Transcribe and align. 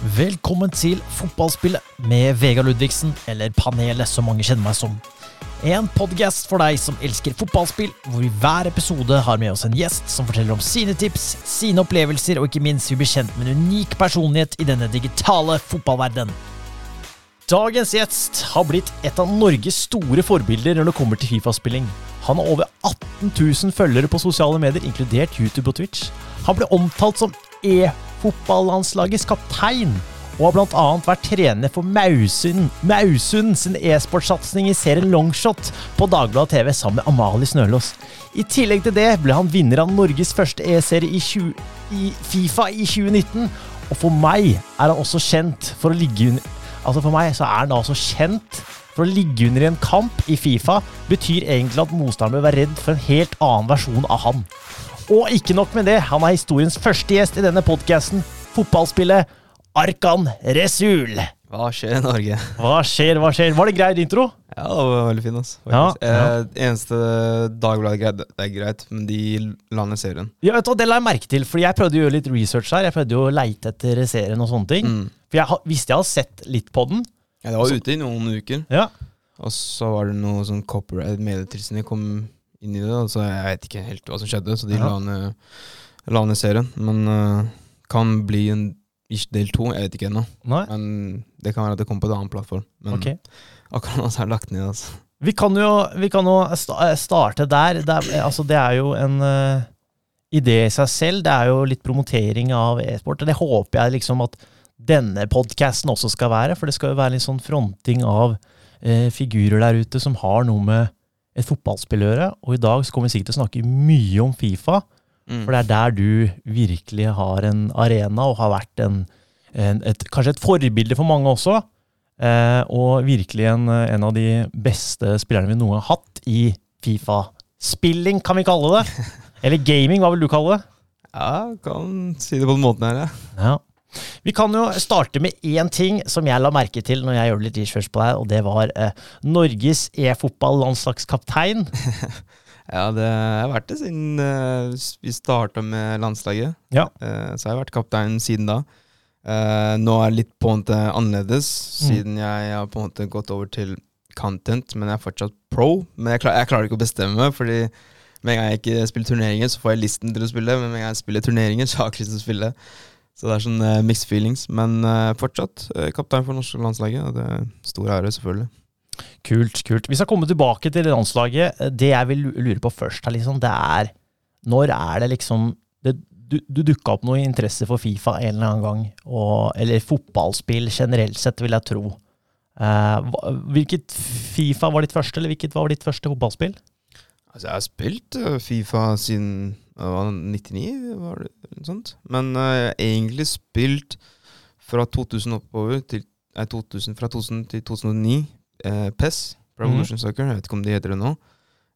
Velkommen 0.00 0.70
til 0.72 0.96
Fotballspillet 1.12 1.84
med 2.08 2.38
Vegard 2.40 2.64
Ludvigsen, 2.64 3.10
eller 3.28 3.52
Panelet, 3.52 4.08
som 4.08 4.24
mange 4.24 4.46
kjenner 4.46 4.64
meg 4.64 4.78
som. 4.78 4.94
En 5.60 5.90
podkast 5.92 6.48
for 6.48 6.56
deg 6.62 6.78
som 6.80 6.96
elsker 7.04 7.36
fotballspill, 7.36 7.90
hvor 8.06 8.22
vi 8.24 8.30
hver 8.40 8.70
episode 8.70 9.18
har 9.26 9.36
med 9.42 9.52
oss 9.52 9.66
en 9.68 9.76
gjest 9.76 10.08
som 10.08 10.24
forteller 10.24 10.56
om 10.56 10.64
sine 10.64 10.94
tips, 10.96 11.26
sine 11.44 11.84
opplevelser, 11.84 12.40
og 12.40 12.48
ikke 12.48 12.64
minst 12.64 12.88
vi 12.88 12.96
blir 13.02 13.12
kjent 13.12 13.36
med 13.36 13.52
en 13.52 13.60
unik 13.60 13.98
personlighet 14.00 14.56
i 14.56 14.70
denne 14.72 14.88
digitale 14.88 15.60
fotballverdenen. 15.68 16.32
Dagens 17.52 17.92
gjest 17.92 18.44
har 18.54 18.64
blitt 18.64 18.88
et 19.04 19.20
av 19.20 19.28
Norges 19.28 19.84
store 19.84 20.24
forbilder 20.24 20.80
når 20.80 20.88
det 20.88 20.96
kommer 20.96 21.20
til 21.20 21.34
Fifa-spilling. 21.34 21.84
Han 22.24 22.40
har 22.40 22.48
over 22.48 22.72
18 22.88 23.34
000 23.36 23.76
følgere 23.76 24.08
på 24.08 24.24
sosiale 24.24 24.56
medier, 24.62 24.80
inkludert 24.80 25.36
YouTube 25.36 25.68
og 25.68 25.76
Twitch. 25.76 26.08
Han 26.48 26.56
ble 26.56 26.72
omtalt 26.72 27.20
som 27.20 27.36
e-fotballandslagets 28.20 29.24
kaptein, 29.28 29.92
og 30.38 30.46
har 30.46 30.54
bl.a. 30.56 30.84
vært 31.04 31.26
trener 31.26 31.72
for 31.72 31.84
Mausund, 31.84 32.70
Mausund 32.86 33.56
sin 33.60 33.76
e-sportsatsing 33.76 34.70
i 34.70 34.76
serien 34.76 35.10
Longshot 35.12 35.72
på 35.98 36.08
Dagbladet 36.08 36.54
TV 36.54 36.72
sammen 36.72 37.00
med 37.00 37.10
Amalie 37.10 37.48
Snølås. 37.48 37.92
I 38.32 38.46
tillegg 38.48 38.84
til 38.86 38.96
det 38.96 39.10
ble 39.20 39.36
han 39.36 39.50
vinner 39.52 39.82
av 39.84 39.92
Norges 39.92 40.32
første 40.36 40.64
e-serie 40.64 41.12
i, 41.12 41.20
i 41.92 42.12
Fifa 42.30 42.70
i 42.72 42.88
2019, 42.88 43.50
og 43.90 43.98
for 43.98 44.14
meg 44.22 44.54
er 44.54 44.86
han 44.86 44.96
også 44.96 45.20
kjent 45.20 45.74
for 45.80 45.92
å 45.92 45.98
ligge 45.98 46.30
under 46.30 46.56
Altså 46.80 47.02
For 47.04 47.12
meg 47.12 47.34
så 47.36 47.44
er 47.44 47.66
han 47.66 47.72
altså 47.76 47.92
kjent 47.92 48.62
for 48.94 49.04
å 49.04 49.10
ligge 49.10 49.50
under 49.50 49.66
i 49.66 49.68
en 49.68 49.76
kamp 49.84 50.22
i 50.32 50.36
Fifa 50.40 50.78
betyr 51.10 51.44
egentlig 51.44 51.82
at 51.82 51.92
motstanderen 51.92 52.38
bør 52.38 52.46
være 52.46 52.62
redd 52.62 52.78
for 52.80 52.94
en 52.94 53.02
helt 53.04 53.34
annen 53.44 53.68
versjon 53.68 54.06
av 54.08 54.22
han. 54.24 54.40
Og 55.10 55.26
ikke 55.34 55.56
nok 55.58 55.72
med 55.74 55.88
det, 55.90 55.96
han 56.06 56.22
er 56.22 56.36
historiens 56.36 56.76
første 56.78 57.16
gjest 57.16 57.38
i 57.40 57.42
denne 57.42 57.64
podkasten, 57.66 58.20
fotballspillet 58.54 59.26
Arkan 59.74 60.28
Resul. 60.54 61.18
Hva 61.50 61.66
skjer 61.74 61.96
i 61.96 62.02
Norge? 62.04 62.36
Hva 62.60 62.76
skjer, 62.86 63.18
hva 63.18 63.32
skjer? 63.34 63.50
Var 63.58 63.66
det 63.66 63.74
greit 63.74 63.98
intro? 63.98 64.28
Ja, 64.54 64.68
det 64.68 64.84
var 64.86 65.08
veldig 65.08 65.24
fin. 65.24 65.40
Altså, 65.40 65.58
ja, 65.66 65.82
ja. 65.98 66.12
Eh, 66.12 66.44
eneste 66.68 67.00
Dagbladet 67.58 67.98
greit, 68.04 68.22
det 68.22 68.46
er 68.46 68.54
greit, 68.54 68.86
men 68.92 69.02
de 69.08 69.20
lander 69.74 69.98
serien. 69.98 70.30
Ja, 70.46 70.54
vet 70.54 70.70
du 70.70 70.76
Det 70.78 70.86
la 70.86 71.00
jeg 71.00 71.08
merke 71.08 71.30
til, 71.34 71.46
fordi 71.48 71.66
jeg 71.66 71.78
prøvde 71.80 71.98
å 71.98 72.04
gjøre 72.04 72.16
litt 72.20 72.30
research 72.30 72.70
her. 72.76 72.86
Jeg 72.86 72.94
prøvde 73.00 73.18
å 73.18 73.34
leite 73.34 73.74
etter 73.74 74.04
serien 74.10 74.46
og 74.46 74.50
sånne 74.52 74.70
ting. 74.76 74.86
Mm. 74.86 75.04
For 75.26 75.42
jeg 75.42 75.62
visste 75.74 75.90
jeg 75.90 76.04
hadde 76.04 76.12
sett 76.14 76.46
litt 76.46 76.70
på 76.70 76.86
den. 76.92 77.02
Ja, 77.42 77.50
Det 77.50 77.58
var 77.58 77.72
så, 77.72 77.80
ute 77.82 77.96
i 77.96 77.98
noen 77.98 78.30
uker. 78.38 78.62
Ja. 78.70 78.86
Og 79.42 79.50
så 79.58 79.90
var 79.90 80.12
det 80.12 80.20
noe 80.22 80.46
sånn 80.46 80.62
copyright 80.70 81.18
medietilsyn 81.18 81.82
kom 81.82 82.04
inn 82.64 82.76
i 82.76 82.84
det. 82.84 83.00
Så 83.12 83.24
jeg 83.24 83.46
vet 83.46 83.68
ikke 83.68 83.86
helt 83.86 84.10
hva 84.10 84.20
som 84.20 84.30
skjedde, 84.30 84.58
så 84.60 84.68
de 84.68 84.78
ja. 84.78 84.86
la, 84.86 84.98
ned, 85.04 85.56
la 86.12 86.24
ned 86.28 86.38
serien. 86.38 86.68
Men 86.80 87.02
uh, 87.08 87.50
kan 87.90 88.20
bli 88.28 88.46
en 88.54 88.68
del 89.34 89.50
to, 89.54 89.72
jeg 89.74 89.88
vet 89.88 89.96
ikke 89.98 90.10
ennå. 90.10 90.24
Men 90.46 90.82
det 91.42 91.54
kan 91.54 91.66
være 91.66 91.74
at 91.74 91.82
det 91.82 91.88
kommer 91.88 92.04
på 92.04 92.10
en 92.10 92.18
annen 92.20 92.32
plattform. 92.32 92.66
Men 92.84 92.98
okay. 93.00 93.18
akkurat 93.72 93.98
nå 93.98 94.10
så 94.10 94.22
er 94.22 94.28
det 94.28 94.36
lagt 94.36 94.52
ned, 94.54 94.68
altså. 94.70 95.00
Vi 95.20 95.34
kan 95.36 95.56
jo, 95.58 95.72
vi 96.00 96.08
kan 96.08 96.24
jo 96.24 96.38
starte 96.96 97.44
der. 97.44 97.82
Det 97.84 97.96
er, 97.96 98.22
altså, 98.24 98.44
det 98.46 98.56
er 98.56 98.78
jo 98.78 98.94
en 98.96 99.18
uh, 99.20 99.66
idé 100.32 100.62
i 100.64 100.72
seg 100.72 100.88
selv. 100.88 101.24
Det 101.26 101.34
er 101.34 101.50
jo 101.50 101.66
litt 101.68 101.82
promotering 101.84 102.54
av 102.56 102.80
e-sport. 102.80 103.26
Det 103.28 103.36
håper 103.36 103.82
jeg 103.82 103.98
liksom 103.98 104.24
at 104.24 104.38
denne 104.80 105.26
podkasten 105.28 105.92
også 105.92 106.08
skal 106.14 106.32
være. 106.32 106.56
For 106.56 106.70
det 106.70 106.76
skal 106.78 106.94
jo 106.94 107.00
være 107.02 107.18
litt 107.18 107.26
sånn 107.26 107.42
fronting 107.44 108.06
av 108.06 108.38
uh, 108.38 109.08
figurer 109.12 109.60
der 109.60 109.82
ute 109.82 110.00
som 110.00 110.16
har 110.22 110.48
noe 110.48 110.64
med 110.64 110.96
et 111.38 111.46
fotballspill 111.46 112.04
å 112.04 112.08
gjøre. 112.10 112.30
Og 112.46 112.56
i 112.56 112.62
dag 112.62 112.84
så 112.84 112.94
kommer 112.94 113.08
vi 113.08 113.16
sikkert 113.16 113.30
til 113.30 113.38
å 113.38 113.40
snakke 113.42 113.64
mye 113.66 114.22
om 114.24 114.32
Fifa. 114.36 114.80
Mm. 115.30 115.44
For 115.44 115.54
det 115.54 115.60
er 115.60 115.68
der 115.70 115.94
du 115.94 116.54
virkelig 116.58 117.10
har 117.16 117.46
en 117.46 117.68
arena, 117.78 118.26
og 118.26 118.38
har 118.40 118.54
vært 118.56 118.82
en, 118.86 119.04
en 119.54 119.84
et, 119.86 120.08
kanskje 120.10 120.34
et 120.34 120.42
forbilde 120.42 120.98
for 120.98 121.06
mange 121.06 121.30
også. 121.30 121.60
Eh, 122.20 122.62
og 122.68 123.06
virkelig 123.06 123.46
en, 123.48 123.70
en, 123.70 124.08
av 124.08 124.12
de 124.16 124.42
beste 124.52 125.14
spillerne 125.22 125.48
vi 125.48 125.56
noen 125.56 125.76
gang 125.76 125.84
har 125.86 125.94
hatt 125.94 126.20
i 126.28 126.50
Fifa-spilling, 126.84 128.20
kan 128.24 128.36
vi 128.40 128.44
kalle 128.48 128.80
det. 128.80 129.08
Eller 129.46 129.62
gaming, 129.64 130.02
hva 130.02 130.12
vil 130.12 130.26
du 130.26 130.28
kalle 130.32 130.58
det? 130.58 130.66
Ja, 131.10 131.56
kan 131.64 132.14
si 132.22 132.38
det 132.38 132.46
på 132.46 132.54
den 132.54 132.64
måten 132.64 132.86
her, 132.86 133.04
ja. 133.04 133.08
ja. 133.40 133.56
Vi 134.26 134.34
kan 134.36 134.54
jo 134.54 134.66
starte 134.80 135.22
med 135.22 135.36
én 135.46 135.70
ting 135.72 136.00
som 136.10 136.26
jeg 136.28 136.42
la 136.42 136.52
merke 136.54 136.82
til 136.86 137.04
når 137.06 137.16
jeg 137.16 137.32
gjorde 137.32 137.46
litt 137.46 137.60
research 137.62 137.90
på 137.92 138.02
deg, 138.02 138.20
og 138.20 138.28
det 138.30 138.42
var 138.46 138.74
eh, 138.74 138.92
Norges 139.26 139.88
e-fotball-landslagskaptein. 139.94 141.66
ja, 142.76 142.84
det 142.96 143.08
har 143.08 143.50
vært 143.54 143.70
det 143.72 143.80
siden 143.82 144.22
eh, 144.24 144.76
vi 145.02 145.16
starta 145.16 145.64
med 145.64 146.00
landslaget. 146.04 146.56
Ja. 146.76 146.88
Eh, 147.02 147.34
så 147.34 147.48
jeg 147.48 147.54
har 147.54 147.62
vært 147.64 147.74
kaptein 147.76 148.20
siden 148.22 148.50
da. 148.50 148.62
Uh, 149.20 149.76
nå 149.76 149.98
er 150.00 150.08
det 150.08 150.16
litt 150.16 150.30
på 150.40 150.48
en 150.48 150.62
måte 150.62 150.76
annerledes, 150.96 151.44
mm. 151.44 151.88
siden 151.90 152.14
jeg 152.16 152.52
har 152.54 152.68
på 152.72 152.80
en 152.80 152.86
måte 152.86 153.04
gått 153.12 153.28
over 153.34 153.50
til 153.52 153.74
content, 154.16 154.72
men 154.76 154.88
jeg 154.88 154.96
er 154.96 155.02
fortsatt 155.02 155.34
pro. 155.52 155.82
Men 155.96 156.14
jeg, 156.14 156.22
klar, 156.24 156.38
jeg 156.40 156.48
klarer 156.48 156.68
ikke 156.68 156.78
å 156.78 156.80
bestemme, 156.80 157.26
fordi 157.36 157.58
med 158.24 158.32
en 158.32 158.40
gang 158.40 158.48
jeg 158.50 158.60
ikke 158.60 158.86
spiller 158.88 159.10
turneringer, 159.10 159.50
så 159.52 159.60
får 159.62 159.74
jeg 159.74 159.82
listen 159.82 160.14
til 160.16 160.24
å 160.24 160.30
spille, 160.30 160.56
men 160.60 160.72
med 160.72 160.80
en 160.80 160.86
gang 160.86 160.94
jeg 160.94 161.02
spiller 161.02 161.24
turneringer, 161.24 161.68
så 161.68 161.80
har 161.80 161.88
jeg 161.88 161.94
ikke 161.94 162.02
lyst 162.02 162.12
til 162.14 162.20
å 162.20 162.24
spille. 162.24 162.50
Så 163.18 163.28
det 163.28 163.36
er 163.36 163.44
sånn 163.44 163.60
uh, 163.60 163.82
mixed 163.84 164.08
feelings. 164.08 164.46
Men 164.52 164.80
uh, 164.86 165.12
fortsatt 165.20 165.66
uh, 165.74 165.88
kaptein 165.94 166.24
for 166.26 166.36
norske 166.36 166.60
landslaget, 166.60 167.12
det 167.16 167.24
er 167.36 167.46
stor 167.68 167.92
ære, 167.98 168.12
selvfølgelig. 168.16 168.48
Kult, 169.26 169.62
kult. 169.64 169.88
Vi 169.88 169.96
skal 169.96 170.08
komme 170.08 170.28
tilbake 170.28 170.72
til 170.72 170.88
landslaget. 170.88 171.60
Det 171.76 171.92
jeg 171.92 172.08
vil 172.10 172.28
lure 172.32 172.60
på 172.64 172.72
først, 172.72 173.04
her, 173.04 173.16
liksom, 173.16 173.40
det 173.40 173.50
er 173.50 173.92
Når 174.48 174.72
er 174.72 175.00
det 175.00 175.10
liksom 175.10 175.50
det, 175.84 175.98
Du, 176.30 176.38
du 176.48 176.62
dukka 176.62 176.94
opp 176.94 177.04
noe 177.04 177.20
interesse 177.20 177.66
for 177.68 177.80
Fifa 177.80 178.18
en 178.20 178.36
eller 178.36 178.46
annen 178.46 178.64
gang, 178.64 178.82
og, 179.04 179.50
eller 179.58 179.82
fotballspill 179.82 180.70
generelt 180.70 181.18
sett, 181.18 181.40
vil 181.42 181.56
jeg 181.56 181.66
tro. 181.66 181.90
hvilket 183.50 183.90
Fifa 183.90 184.70
var 184.70 184.84
ditt 184.84 184.94
første, 184.94 185.18
eller 185.18 185.32
hvilket 185.32 185.56
var 185.56 185.68
ditt 185.68 185.82
første 185.82 186.12
fotballspill? 186.12 186.54
Altså, 187.34 187.48
jeg 187.48 187.52
har 187.52 187.64
spilt 187.66 188.20
Fifa 188.44 188.84
siden 188.96 189.56
det 189.80 189.92
var 189.94 190.10
99, 190.12 190.96
var 191.00 191.22
det 191.24 191.30
noe 191.56 191.66
sånt. 191.66 191.94
Men 192.10 192.32
jeg 192.36 192.64
har 192.66 192.74
egentlig 192.84 193.26
spilt 193.30 193.96
fra 194.70 194.84
2000 194.86 195.38
oppover 195.40 195.80
til 195.82 196.04
nei, 196.36 196.46
2000, 196.46 196.96
fra 196.98 197.08
2000 197.10 197.46
til 197.50 197.62
2009. 197.66 198.18
Eh, 198.64 198.90
PES, 199.00 199.38
Revolution 199.60 199.96
mm. 199.98 200.02
Soccer, 200.04 200.28
jeg 200.28 200.38
vet 200.38 200.48
ikke 200.48 200.58
om 200.58 200.64
de 200.64 200.74
heter 200.74 200.94
det 200.94 201.00
nå. 201.00 201.14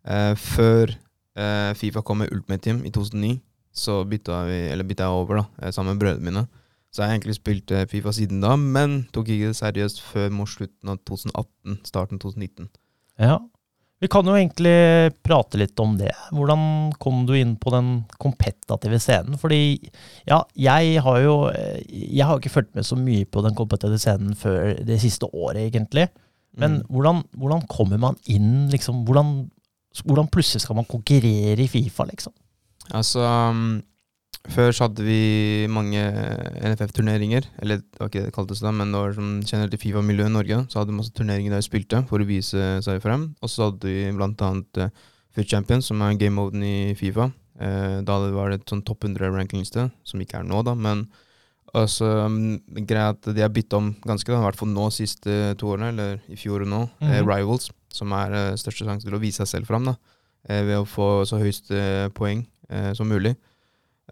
Eh, 0.04 0.34
før 0.36 0.92
eh, 0.92 1.72
Fifa 1.80 2.04
kom 2.04 2.22
med 2.22 2.32
Ultimate 2.32 2.64
Team 2.64 2.84
i 2.84 2.92
2009, 2.92 3.38
så 3.74 4.02
bytta, 4.08 4.44
vi, 4.48 4.60
bytta 4.84 5.08
jeg 5.08 5.22
over 5.24 5.40
da, 5.40 5.72
sammen 5.72 5.94
med 5.94 6.04
brødrene 6.04 6.28
mine. 6.28 6.46
Så 6.94 7.02
jeg 7.02 7.10
har 7.10 7.16
egentlig 7.16 7.34
spilt 7.34 7.72
Fifa 7.90 8.12
siden 8.14 8.44
da, 8.44 8.54
men 8.56 9.00
tok 9.12 9.32
ikke 9.32 9.50
det 9.50 9.58
seriøst 9.58 9.98
før 10.04 10.28
mot 10.30 10.48
slutten 10.48 10.92
av 10.92 11.00
2018, 11.08 11.80
starten 11.88 12.20
2019. 12.22 12.68
Ja, 13.18 13.40
vi 14.02 14.08
kan 14.10 14.26
jo 14.26 14.34
egentlig 14.36 15.14
prate 15.24 15.58
litt 15.60 15.80
om 15.80 15.94
det. 15.96 16.10
Hvordan 16.34 16.92
kom 17.00 17.22
du 17.28 17.32
inn 17.38 17.54
på 17.60 17.70
den 17.72 17.92
kompetative 18.20 18.98
scenen? 19.00 19.38
Fordi 19.40 19.78
ja, 20.28 20.42
jeg 20.58 21.00
har 21.04 21.20
jo 21.22 21.36
jeg 21.88 22.26
har 22.26 22.40
ikke 22.40 22.52
fulgt 22.52 22.74
med 22.76 22.86
så 22.86 22.98
mye 23.00 23.24
på 23.24 23.44
den 23.46 23.56
kompetative 23.56 24.00
scenen 24.02 24.34
før 24.36 24.74
det 24.84 24.98
siste 25.02 25.30
året, 25.30 25.62
egentlig. 25.68 26.08
Men 26.58 26.80
mm. 26.80 26.86
hvordan, 26.90 27.22
hvordan, 27.38 27.64
kommer 27.70 28.02
man 28.02 28.18
inn, 28.30 28.68
liksom? 28.70 29.02
Hvordan, 29.06 29.32
hvordan, 30.04 30.30
plutselig 30.30 30.62
skal 30.62 30.78
man 30.78 30.90
konkurrere 30.90 31.64
i 31.64 31.70
Fifa, 31.70 32.06
liksom? 32.10 32.34
Altså 32.94 33.24
før 34.52 34.74
så 34.76 34.86
hadde 34.86 35.04
vi 35.06 35.64
mange 35.72 36.00
NFF-turneringer, 36.60 37.46
eller 37.64 37.80
det 37.80 38.00
var 38.00 38.10
ikke 38.10 38.20
det 38.20 38.28
det 38.28 38.34
kaltes 38.36 38.60
da, 38.60 38.72
men 38.76 38.90
det 38.92 39.00
var 39.00 39.14
som 39.16 39.30
kjenner 39.40 39.70
til 39.72 39.80
Fifa-miljøet 39.80 40.28
i 40.28 40.34
Norge. 40.34 40.58
Så 40.68 40.80
hadde 40.80 40.92
vi 40.92 40.98
masse 40.98 41.14
turneringer 41.16 41.54
der 41.54 41.62
vi 41.62 41.68
spilte 41.68 42.02
for 42.10 42.20
å 42.20 42.28
vise 42.28 42.66
seg 42.84 43.00
frem. 43.04 43.30
Og 43.40 43.50
så 43.52 43.70
hadde 43.70 43.88
vi 43.88 44.10
blant 44.16 44.44
annet 44.44 44.80
uh, 44.84 44.90
Foot 45.34 45.48
Champions, 45.48 45.88
som 45.88 46.02
er 46.04 46.18
game-moden 46.20 46.64
i 46.66 46.76
Fifa. 46.98 47.30
Uh, 47.56 48.02
da 48.04 48.18
var 48.34 48.52
det 48.52 48.60
et 48.60 48.74
sånn 48.74 48.84
topp 48.84 49.06
100-rankingliste, 49.08 49.86
som 50.04 50.20
ikke 50.20 50.42
er 50.42 50.50
nå, 50.50 50.60
da, 50.66 50.76
men 50.76 51.06
altså, 51.72 52.10
um, 52.26 52.58
greia 52.84 53.14
at 53.14 53.30
de 53.30 53.46
har 53.46 53.54
bytta 53.54 53.80
om 53.80 53.94
ganske, 54.04 54.28
da, 54.28 54.42
i 54.42 54.44
hvert 54.44 54.60
fall 54.60 54.74
nå 54.74 54.90
siste 54.92 55.54
to 55.60 55.72
årene, 55.72 55.94
eller 55.94 56.20
i 56.28 56.36
fjor 56.36 56.66
og 56.66 56.68
nå, 56.68 56.82
mm 56.84 57.08
-hmm. 57.08 57.16
uh, 57.22 57.32
Rivals, 57.32 57.70
som 57.88 58.12
er 58.12 58.58
største 58.60 58.84
sjanse 58.84 59.08
til 59.08 59.16
å 59.16 59.22
vise 59.22 59.40
seg 59.40 59.48
selv 59.48 59.72
frem 59.72 59.88
da, 59.88 59.96
ved 60.44 60.76
å 60.76 60.84
få 60.84 61.24
så 61.24 61.38
høyeste 61.38 62.10
poeng 62.12 62.44
som 62.92 63.06
mulig. 63.08 63.36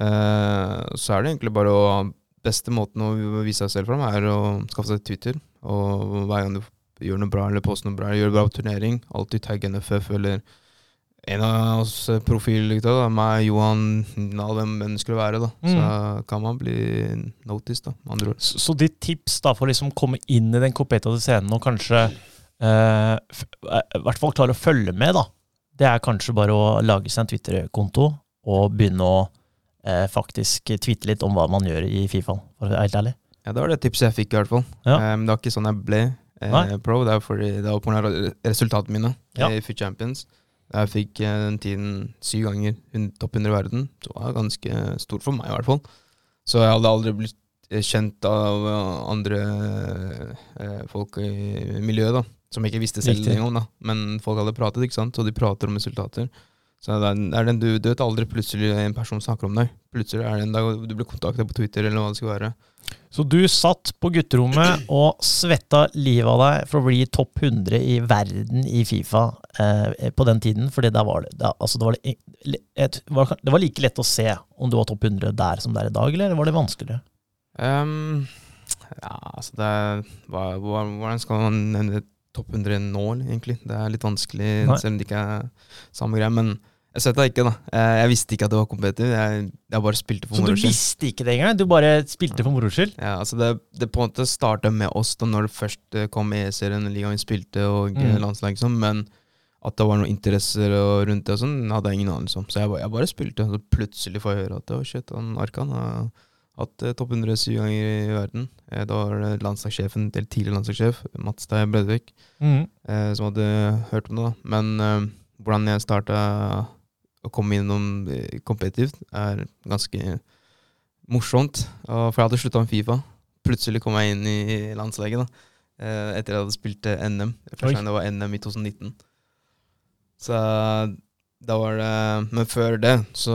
Uh, 0.01 0.83
så 0.97 1.17
er 1.17 1.23
det 1.23 1.35
egentlig 1.35 1.55
bare 1.55 1.73
å 1.73 1.87
Beste 2.43 2.73
måten 2.75 3.05
å 3.07 3.13
vise 3.47 3.63
seg 3.63 3.71
selv 3.71 3.93
fram, 3.93 4.01
er 4.03 4.25
å 4.27 4.39
skaffe 4.73 4.89
seg 4.89 5.05
Twitter. 5.07 5.37
Og 5.63 6.25
hver 6.27 6.43
gang 6.43 6.57
du 6.57 6.65
gjør 7.07 7.21
noe 7.23 7.31
bra 7.31 7.45
eller 7.47 7.63
poster 7.63 7.87
noe 7.87 7.95
bra, 8.01 8.09
gjør 8.17 8.33
det 8.33 8.35
bra 8.35 8.43
på 8.49 8.57
turnering, 8.57 8.97
alltid 9.15 9.45
tagg 9.45 9.67
NFF 9.69 10.09
eller 10.17 10.41
en 11.31 11.45
av 11.47 11.85
oss 11.85 11.95
profilgutta, 12.27 13.07
meg, 13.15 13.45
Johan, 13.47 13.85
Nal, 14.35 14.57
hvem 14.59 14.73
enn 14.89 14.97
skulle 14.99 15.21
være, 15.21 15.39
da. 15.45 15.53
Mm. 15.63 15.71
Så 15.71 16.25
kan 16.33 16.43
man 16.43 16.59
bli 16.59 16.75
noticed, 17.47 17.85
da, 17.87 17.95
med 18.03 18.17
andre 18.17 18.33
ord. 18.33 18.41
Så, 18.43 18.59
så 18.59 18.75
ditt 18.79 18.99
tips 19.03 19.39
da 19.45 19.53
for 19.55 19.71
liksom 19.71 19.93
komme 19.99 20.19
inn 20.27 20.51
i 20.51 20.63
den 20.65 20.75
kompetative 20.75 21.23
scenen 21.23 21.55
og 21.55 21.63
kanskje 21.63 22.09
eh, 22.09 23.15
i 23.15 24.03
hvert 24.03 24.19
fall 24.19 24.35
klare 24.35 24.57
å 24.57 24.59
følge 24.59 24.95
med, 24.99 25.15
da, 25.15 25.29
det 25.79 25.89
er 25.93 26.03
kanskje 26.03 26.35
bare 26.35 26.57
å 26.59 26.67
lage 26.83 27.13
seg 27.13 27.23
en 27.23 27.31
Twitter-konto 27.31 28.09
og 28.51 28.75
begynne 28.75 29.07
å 29.07 29.23
eh, 29.85 30.07
faktisk 30.11 30.73
tweete 30.79 31.09
litt 31.11 31.23
om 31.27 31.35
hva 31.37 31.49
man 31.51 31.67
gjør 31.67 31.87
i 31.89 32.05
Fifa, 32.11 32.35
for 32.59 32.67
å 32.69 32.71
være 32.73 32.85
helt 32.87 32.99
ærlig. 33.01 33.15
Ja, 33.47 33.53
det 33.53 33.61
var 33.65 33.69
det 33.73 33.81
tipset 33.83 34.07
jeg 34.11 34.19
fikk, 34.21 34.35
i 34.35 34.39
hvert 34.41 34.51
fall. 34.53 34.65
Ja. 34.87 34.97
Eh, 34.99 35.17
Men 35.17 35.27
det 35.27 35.35
var 35.35 35.41
ikke 35.43 35.55
sånn 35.57 35.67
jeg 35.71 35.81
ble 35.89 36.03
eh, 36.43 36.77
pro. 36.85 37.01
Det 37.05 37.17
er 37.17 37.21
fordi 37.25 37.51
det 37.63 37.67
var 37.73 37.81
pga. 37.83 38.33
resultatene 38.47 38.93
mine 38.99 39.15
Ja. 39.39 39.49
i 39.51 39.61
Fit 39.61 39.79
Champions. 39.79 40.27
Jeg 40.73 40.89
fikk 40.89 41.21
eh, 41.21 41.39
den 41.49 41.59
tiden 41.59 42.15
syv 42.25 42.47
ganger 42.49 42.77
topp 43.21 43.35
100 43.37 43.51
i 43.51 43.53
verden. 43.57 43.89
Så 44.05 44.13
det 44.15 44.23
var 44.23 44.33
ganske 44.39 45.01
stort 45.03 45.23
for 45.27 45.33
meg, 45.37 45.51
i 45.51 45.57
hvert 45.57 45.67
fall. 45.69 45.83
Så 46.47 46.63
jeg 46.63 46.71
hadde 46.73 46.89
aldri 46.95 47.13
blitt 47.19 47.37
eh, 47.71 47.83
kjent 47.83 48.25
av 48.25 48.65
andre 49.11 49.43
eh, 50.61 50.83
folk 50.91 51.19
i 51.23 51.81
miljøet, 51.83 52.15
da. 52.21 52.25
Som 52.53 52.65
jeg 52.67 52.75
ikke 52.75 52.83
visste 52.85 53.03
selv 53.05 53.25
engang, 53.33 53.55
da. 53.57 53.63
Men 53.81 54.19
folk 54.21 54.39
hadde 54.43 54.53
pratet, 54.57 54.85
ikke 54.85 54.97
sant. 54.99 55.19
Og 55.19 55.25
de 55.29 55.33
prater 55.33 55.71
om 55.71 55.77
resultater. 55.79 56.29
Så 56.83 56.97
det 56.99 57.13
er, 57.15 57.47
den 57.47 57.61
du, 57.63 57.69
vet 57.79 58.01
aldri 58.03 58.27
plutselig 58.27 58.73
en 58.75 58.95
person 58.97 59.21
snakker 59.23 59.47
om 59.47 59.55
deg. 59.61 59.71
Plutselig 59.95 60.25
er 60.27 60.41
det 60.41 60.49
en 60.49 60.55
dag 60.57 60.81
du 60.91 60.95
blir 60.99 61.07
kontakta 61.07 61.45
på 61.47 61.55
Twitter, 61.55 61.87
eller 61.87 62.03
hva 62.03 62.11
det 62.11 62.19
skal 62.19 62.33
være. 62.33 62.49
Så 63.13 63.23
du 63.29 63.39
satt 63.47 63.93
på 64.03 64.11
gutterommet 64.11 64.89
og 64.91 65.21
svetta 65.23 65.85
livet 65.95 66.27
av 66.33 66.41
deg 66.43 66.67
for 66.71 66.81
å 66.81 66.87
bli 66.89 67.05
topp 67.13 67.39
100 67.45 67.79
i 67.79 68.01
verden 68.09 68.67
i 68.67 68.83
Fifa 68.89 69.29
eh, 69.63 70.09
på 70.17 70.27
den 70.27 70.41
tiden, 70.43 70.73
fordi 70.75 70.91
var 70.97 71.29
det, 71.29 71.53
altså 71.53 71.79
det, 71.79 71.87
var, 71.87 71.99
li- 72.51 72.63
et, 72.75 72.99
var, 73.15 73.37
det 73.39 73.55
var 73.55 73.63
like 73.63 73.85
lett 73.85 74.03
å 74.03 74.07
se 74.07 74.27
om 74.59 74.73
du 74.73 74.79
var 74.81 74.89
topp 74.91 75.07
100 75.07 75.37
der 75.39 75.63
som 75.63 75.77
det 75.77 75.85
er 75.85 75.93
i 75.93 75.95
dag, 75.95 76.17
eller 76.19 76.35
var 76.41 76.51
det 76.51 76.57
vanskeligere? 76.57 77.05
Um, 77.63 78.25
ja, 78.97 79.15
altså 79.37 79.55
det 79.61 79.71
hva, 80.33 80.45
Hvordan 80.59 81.21
skal 81.23 81.47
man 81.47 81.63
nevne 81.77 82.03
topp 82.35 82.51
100 82.57 82.81
nå, 82.91 83.07
egentlig? 83.29 83.61
Det 83.63 83.77
er 83.77 83.93
litt 83.93 84.09
vanskelig, 84.09 84.53
Nei. 84.67 84.81
selv 84.81 84.95
om 84.95 84.99
det 84.99 85.07
ikke 85.07 85.25
er 85.37 85.49
samme 85.95 86.19
greie. 86.19 86.33
Men 86.33 86.55
jeg 86.93 87.03
svetta 87.07 87.25
ikke, 87.29 87.45
da. 87.47 87.53
Eh, 87.73 87.95
Jeg 88.03 88.09
visste 88.13 88.35
ikke 88.37 88.45
at 88.49 88.53
det 88.53 88.59
var 88.61 88.67
kompetitiv. 88.69 89.13
Jeg, 89.15 89.47
jeg 89.73 89.83
bare 89.87 89.97
spilte 89.99 90.29
for 90.29 90.37
Så 90.37 90.43
du 90.45 90.51
moro 90.53 90.61
visste 90.67 91.09
ikke 91.09 91.25
det 91.25 91.35
engang? 91.39 91.57
Du 91.57 91.65
bare 91.71 91.93
spilte 92.11 92.45
for 92.45 92.53
moro 92.53 92.69
skyld? 92.73 92.93
Ja, 92.99 93.15
altså 93.23 93.39
det, 93.41 93.49
det 93.81 93.89
på 93.93 94.03
en 94.03 94.11
måte 94.11 94.27
starta 94.29 94.71
med 94.71 94.93
oss 94.99 95.15
da 95.17 95.27
når 95.31 95.49
det 95.49 95.55
først 95.57 95.99
eh, 95.99 96.09
kom 96.13 96.33
E-serien, 96.37 96.85
ligaen 96.93 97.17
vi 97.17 97.23
spilte, 97.25 97.65
og 97.69 97.93
Mm. 97.97 98.03
mm. 98.17 98.21
landslag, 98.27 98.55
liksom. 98.57 98.77
Men 98.83 99.07
at 99.65 99.77
det 99.79 99.87
var 99.87 100.01
noen 100.01 100.11
interesser 100.11 100.73
og 100.75 101.07
rundt 101.07 101.25
det 101.29 101.37
og 101.37 101.41
sånn, 101.45 101.57
hadde 101.71 101.91
jeg 101.93 102.01
ingen 102.01 102.13
anelse 102.17 102.37
om. 102.41 102.47
Så 102.51 102.61
jeg, 102.65 102.71
jeg 102.83 102.91
bare 102.91 103.07
spilte, 103.07 103.45
og 103.47 103.55
så 103.55 103.63
plutselig 103.71 104.21
får 104.25 104.35
jeg 104.35 104.45
høre 104.49 104.57
at 104.59 104.73
oh, 104.75 104.83
shit, 104.83 105.13
han 105.15 105.37
Arkan 105.39 105.71
har 105.71 106.11
hatt 106.59 106.83
eh, 106.85 106.93
topp 106.99 107.15
100 107.15 107.37
syv 107.41 107.61
ganger 107.63 107.87
i 107.93 108.13
verden. 108.13 108.49
Eh, 108.73 108.85
Da 108.85 108.99
var 108.99 109.23
det 109.23 109.43
landslagssjefen, 109.47 110.11
eller 110.13 110.27
tidligere 110.29 110.59
landslagssjef, 110.59 111.01
Mats 111.25 111.47
Stein 111.49 111.71
Bredvik, 111.73 112.13
mm. 112.43 112.67
eh, 112.91 113.11
som 113.17 113.31
hadde 113.31 113.47
hørt 113.95 114.11
om 114.11 114.19
det. 114.19 114.27
da. 114.29 114.35
Men 114.57 114.73
eh, 114.81 115.07
hvordan 115.47 115.71
jeg 115.73 115.85
starta 115.87 116.19
å 117.25 117.31
komme 117.31 117.59
innom 117.61 118.09
eh, 118.11 118.41
kompetitivt, 118.45 118.97
er 119.15 119.45
ganske 119.69 120.19
morsomt. 121.13 121.65
For 121.87 122.15
jeg 122.17 122.27
hadde 122.29 122.41
slutta 122.41 122.63
med 122.63 122.71
Fifa. 122.73 122.99
Plutselig 123.47 123.83
kom 123.83 123.97
jeg 123.99 124.15
inn 124.15 124.27
i 124.27 124.75
landslaget 124.79 125.23
da. 125.23 125.27
eh, 125.83 126.19
etter 126.19 126.35
jeg 126.37 126.43
hadde 126.45 126.55
spilt 126.55 126.87
eh, 126.87 127.01
NM. 127.11 127.33
Første 127.57 127.75
gang 127.77 127.89
det 127.89 127.95
var 127.97 128.07
NM 128.11 128.35
i 128.39 128.43
2019. 128.43 128.93
Så 130.23 130.39
da 131.43 131.57
var 131.59 131.75
det 131.81 132.29
Men 132.31 132.47
før 132.47 132.77
det 132.79 132.93
så 133.19 133.35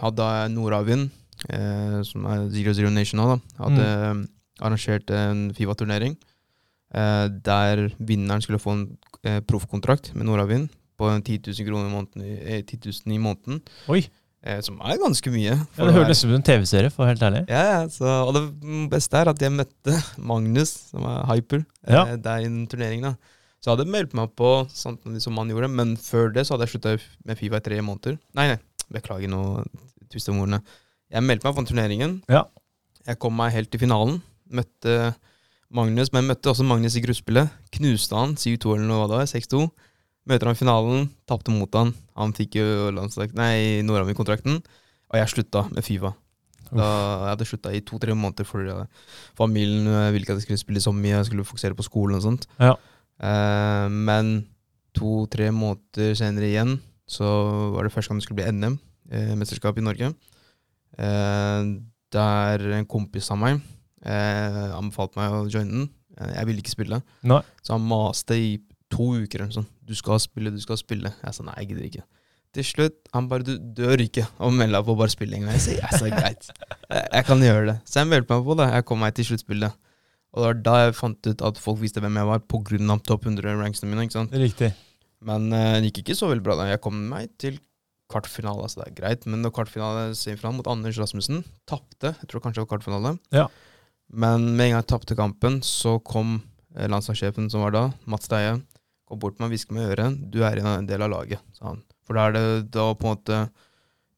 hadde 0.00 0.28
jeg 0.38 0.52
Nordavind, 0.54 1.10
eh, 1.52 1.98
som 2.08 2.24
er 2.32 2.46
Zero 2.54 2.72
Zero 2.78 2.90
Nation 2.94 3.20
nå, 3.20 3.26
da, 3.34 3.64
hadde 3.66 3.88
Mm. 4.12 4.22
arrangert 4.62 5.10
en 5.10 5.50
Fifa-turnering. 5.56 6.16
Eh, 6.94 7.28
der 7.28 7.88
vinneren 8.00 8.40
skulle 8.44 8.60
få 8.60 8.72
en 8.72 8.98
eh, 9.24 9.40
proffkontrakt 9.40 10.14
med 10.14 10.26
Nordavind 10.26 10.68
på 11.02 11.12
10 11.18 11.38
000 11.50 11.68
kroner 11.68 11.90
i 11.90 11.94
måneden, 11.98 12.24
i- 12.24 12.58
eh, 12.58 12.62
10 12.62 12.78
000 12.86 13.16
i 13.18 13.22
måneden. 13.28 13.62
Oi, 13.92 14.04
Eh, 14.44 14.58
som 14.66 14.74
er 14.82 14.96
ganske 14.98 15.30
mye. 15.30 15.52
ja, 15.54 15.84
det 15.86 15.92
høres 15.94 16.08
nesten 16.08 16.26
ut 16.26 16.32
som 16.32 16.32
en 16.34 16.42
TV-serie, 16.42 16.90
for 16.90 17.06
helt 17.06 17.20
ærlig. 17.22 17.44
ja, 17.48 17.60
ja, 17.62 17.82
så, 17.86 18.08
og 18.26 18.34
det 18.34 18.88
beste 18.90 19.14
er 19.20 19.28
at 19.30 19.38
jeg 19.38 19.52
møtte 19.54 19.94
Magnus, 20.18 20.72
som 20.90 21.04
er 21.06 21.20
hyper, 21.30 21.60
Ja. 21.86 22.00
eh, 22.10 22.16
der 22.16 22.40
i 22.40 22.48
den 22.48 22.66
turneringen. 22.66 23.02
da. 23.02 23.12
Så 23.62 23.70
jeg 23.70 23.76
hadde 23.78 23.92
meldt 23.92 24.14
meg 24.18 24.32
på 24.34 24.66
samtidig 24.74 25.22
som 25.22 25.36
han 25.38 25.46
gjorde, 25.48 25.70
men 25.70 25.92
før 25.96 26.32
det 26.34 26.42
så 26.48 26.56
hadde 26.58 26.66
jeg 26.66 26.72
slutta 26.74 26.96
med 27.24 27.38
Fifa 27.38 27.60
i 27.60 27.60
tre 27.60 27.78
måneder. 27.86 28.18
Nei, 28.34 28.48
nei, 28.48 28.58
beklager 28.90 29.30
nå, 29.30 29.64
tviste 30.10 30.30
om 30.34 30.40
ordene. 30.42 30.58
Jeg 31.12 31.22
meldte 31.22 31.44
meg 31.46 31.54
på 31.54 31.62
den 31.62 31.70
turneringen. 31.70 32.22
Ja. 32.28 32.42
Jeg 33.06 33.20
kom 33.20 33.36
meg 33.38 33.52
helt 33.54 33.70
til 33.70 33.78
finalen. 33.78 34.22
Møtte 34.50 35.14
Magnus, 35.70 36.10
men 36.12 36.24
jeg 36.26 36.34
møtte 36.36 36.50
også 36.50 36.64
Magnus 36.66 36.96
i 36.98 37.00
gruppespillet. 37.00 37.48
Knuste 37.70 38.18
han 38.18 38.34
7-2 38.34 38.74
eller 38.74 38.88
noe, 38.90 39.06
hva 39.06 39.08
det 39.08 39.20
var, 39.22 39.30
6-2. 39.30 39.70
Møter 40.28 40.46
han 40.48 40.54
i 40.54 40.60
finalen, 40.60 41.08
tapte 41.26 41.50
mot 41.54 41.74
han. 41.74 41.90
Han 42.18 42.34
fikk 42.36 42.60
jo 42.60 42.66
Nordavind-kontrakten. 42.94 44.60
Og 45.12 45.18
jeg 45.18 45.32
slutta 45.32 45.66
med 45.72 45.84
Fifa. 45.84 46.12
Da 46.72 46.86
jeg 46.86 47.28
hadde 47.34 47.48
slutta 47.48 47.72
i 47.74 47.82
to-tre 47.84 48.14
måneder 48.16 48.46
fordi 48.48 48.72
familien 49.36 49.90
eh, 49.90 50.08
ville 50.14 50.24
ikke 50.24 50.32
at 50.38 50.40
jeg 50.40 50.46
skulle 50.46 50.62
spille 50.62 50.80
så 50.84 50.94
mye. 50.96 51.18
Jeg 51.18 51.28
skulle 51.28 51.44
fokusere 51.44 51.76
på 51.76 51.84
skolen 51.84 52.16
og 52.16 52.24
sånt. 52.24 52.46
Ja. 52.62 52.78
Eh, 53.20 53.88
men 53.92 54.32
to-tre 54.96 55.50
måneder 55.52 56.16
senere 56.16 56.48
igjen 56.48 56.78
så 57.08 57.28
var 57.74 57.84
det 57.84 57.92
første 57.92 58.12
gang 58.12 58.22
det 58.22 58.24
skulle 58.24 58.40
bli 58.40 58.54
NM, 58.56 58.78
eh, 59.12 59.34
mesterskap 59.36 59.76
i 59.76 59.84
Norge. 59.84 60.14
Eh, 60.96 61.60
der 62.12 62.66
en 62.78 62.88
kompis 62.88 63.30
av 63.32 63.40
meg 63.40 63.60
eh, 64.04 64.72
anbefalte 64.76 65.20
meg 65.20 65.36
å 65.36 65.44
joine 65.48 65.72
den. 65.72 65.90
Eh, 66.16 66.34
jeg 66.38 66.48
ville 66.48 66.64
ikke 66.64 66.76
spille. 66.76 67.02
Nei. 67.28 67.40
Så 67.64 67.76
han 67.76 67.84
maste 67.88 68.36
i 68.38 68.54
to 68.92 69.06
uker 69.22 69.44
eller 69.44 69.54
sånn. 69.56 69.68
Du 69.88 69.94
skal 69.98 70.20
spille, 70.22 70.52
du 70.52 70.60
skal 70.62 70.78
spille. 70.80 71.14
Jeg 71.22 71.36
sa 71.36 71.46
nei, 71.46 71.56
jeg 71.62 71.72
gidder 71.72 71.88
ikke. 71.88 72.04
Til 72.52 72.66
slutt, 72.68 72.98
han 73.14 73.30
bare 73.30 73.46
du 73.46 73.54
dør 73.56 74.02
ikke 74.04 74.26
og 74.44 74.52
meld 74.52 74.76
deg 74.76 74.84
på, 74.84 74.96
bare 75.00 75.12
spille 75.14 75.38
en 75.38 75.46
gang. 75.46 75.56
Jeg 75.56 75.64
sa, 75.64 75.76
jeg 75.78 76.00
sa 76.02 76.10
greit, 76.12 76.50
jeg, 76.52 77.06
jeg 77.06 77.26
kan 77.28 77.44
gjøre 77.46 77.64
det. 77.70 77.78
Så 77.88 78.02
jeg 78.02 78.10
meldte 78.10 78.36
meg 78.36 78.46
på 78.50 78.56
det. 78.60 78.68
Jeg 78.76 78.86
kom 78.90 79.00
meg 79.00 79.16
til 79.16 79.28
sluttspillet. 79.30 79.80
Og 80.32 80.40
det 80.40 80.48
var 80.48 80.60
da 80.64 80.76
jeg 80.86 80.96
fant 80.96 81.28
ut 81.28 81.44
at 81.48 81.60
folk 81.60 81.80
visste 81.82 82.00
hvem 82.00 82.16
jeg 82.20 82.28
var, 82.28 82.40
av 82.44 83.04
topp 83.04 83.28
100 83.28 83.58
ranksene 83.60 83.90
mine. 83.90 84.06
ikke 84.08 84.16
sant? 84.18 84.36
Riktig. 84.36 84.72
Men 85.28 85.52
eh, 85.54 85.78
det 85.80 85.90
gikk 85.90 86.06
ikke 86.06 86.18
så 86.18 86.30
veldig 86.30 86.44
bra. 86.44 86.56
da. 86.60 86.70
Jeg 86.70 86.82
kom 86.84 86.96
meg 87.10 87.32
til 87.40 87.58
kvartfinale, 88.12 88.64
altså 88.64 88.82
det 88.82 88.88
er 88.90 88.96
greit. 89.00 89.26
Men 89.28 89.44
når 89.44 89.54
kvartfinale, 89.56 90.36
fram 90.40 90.58
mot 90.58 90.68
Anders 90.68 91.00
Rasmussen, 91.00 91.44
tapte. 91.68 92.14
Jeg 92.14 92.30
tror 92.30 92.44
kanskje 92.44 92.60
det 92.60 92.66
var 92.66 92.72
kvartfinale. 92.74 93.14
Ja. 93.34 93.46
Men 94.12 94.50
med 94.56 94.66
en 94.66 94.74
gang 94.74 94.82
jeg 94.82 94.90
tapte 94.92 95.16
kampen, 95.16 95.60
så 95.64 95.98
kom 96.04 96.40
eh, 96.76 96.88
landslagssjefen 96.88 97.48
som 97.52 97.64
var 97.64 97.76
da, 97.76 97.84
Mats 98.08 98.28
Deie, 98.32 98.58
kom 99.12 99.20
bort 99.22 99.38
med 99.38 99.50
og 99.50 99.54
med 99.54 99.76
meg 99.76 99.92
øret. 99.94 100.20
Du 100.32 100.40
er 100.48 100.60
en 100.62 100.88
del 100.88 101.04
av 101.04 101.12
laget, 101.12 101.40
sa 101.58 101.70
han. 101.70 101.82
For 102.08 102.16
da 102.18 102.26
er 102.30 102.34
det 102.38 102.46
da 102.74 102.88
på 102.98 103.06
en 103.06 103.12
måte 103.14 103.42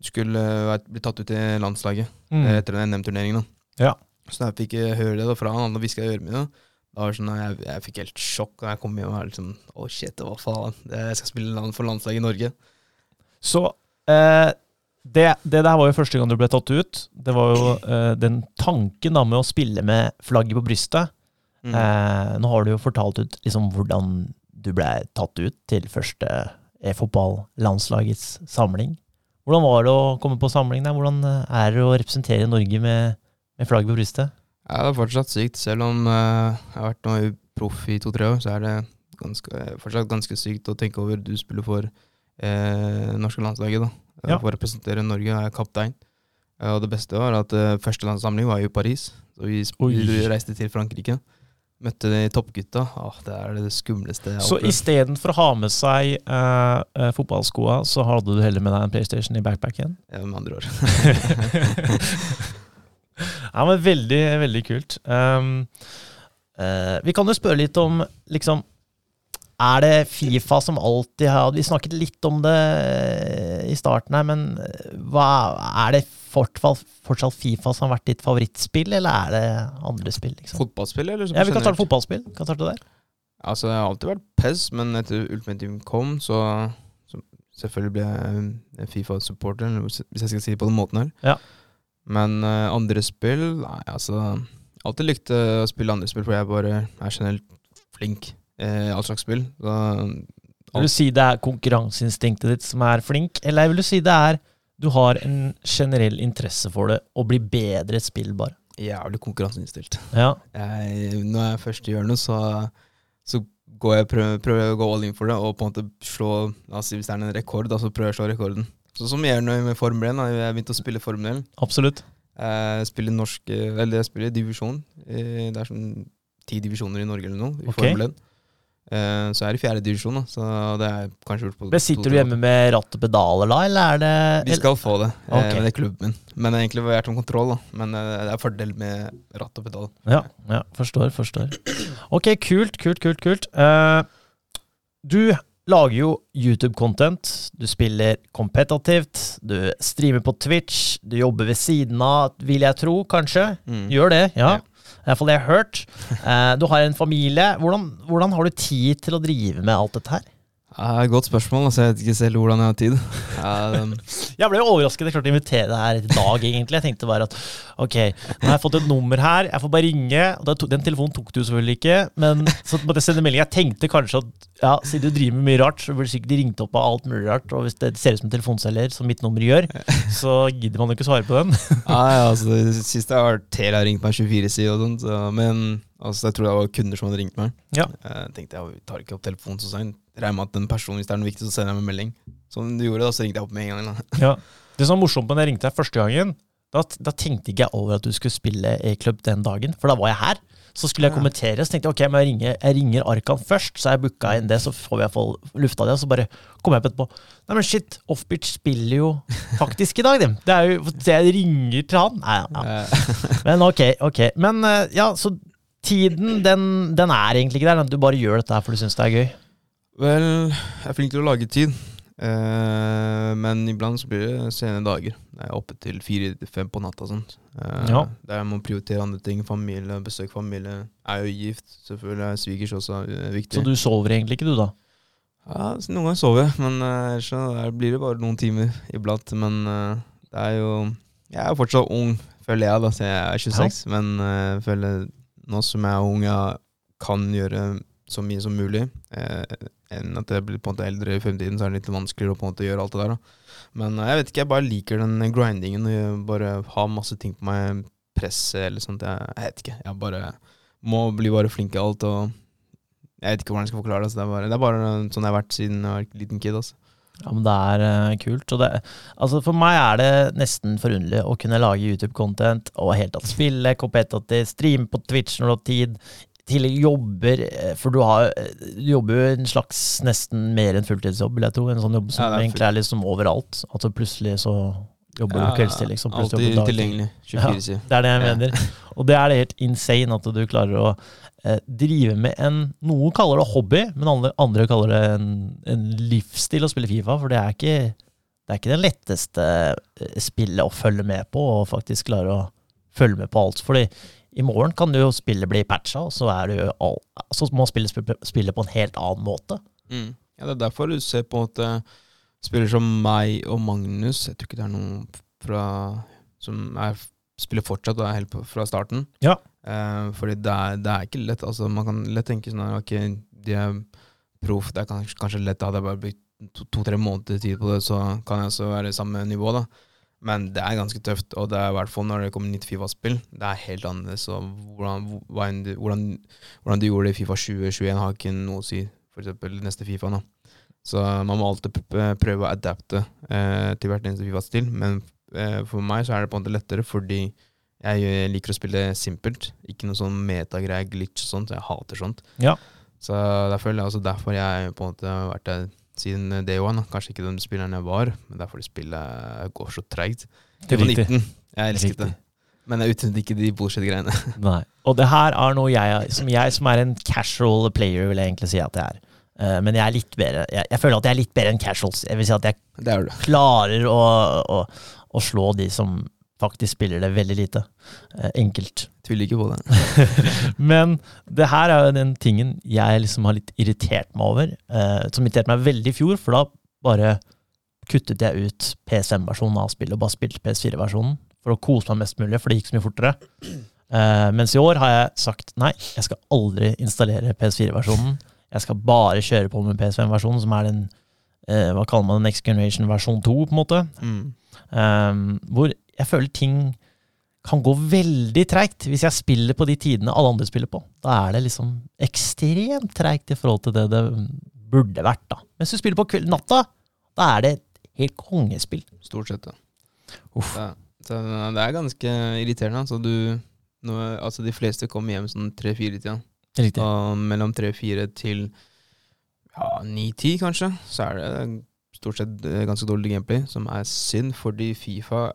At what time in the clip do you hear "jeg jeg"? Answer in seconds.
7.36-7.82, 259.06-259.50, 370.46-370.78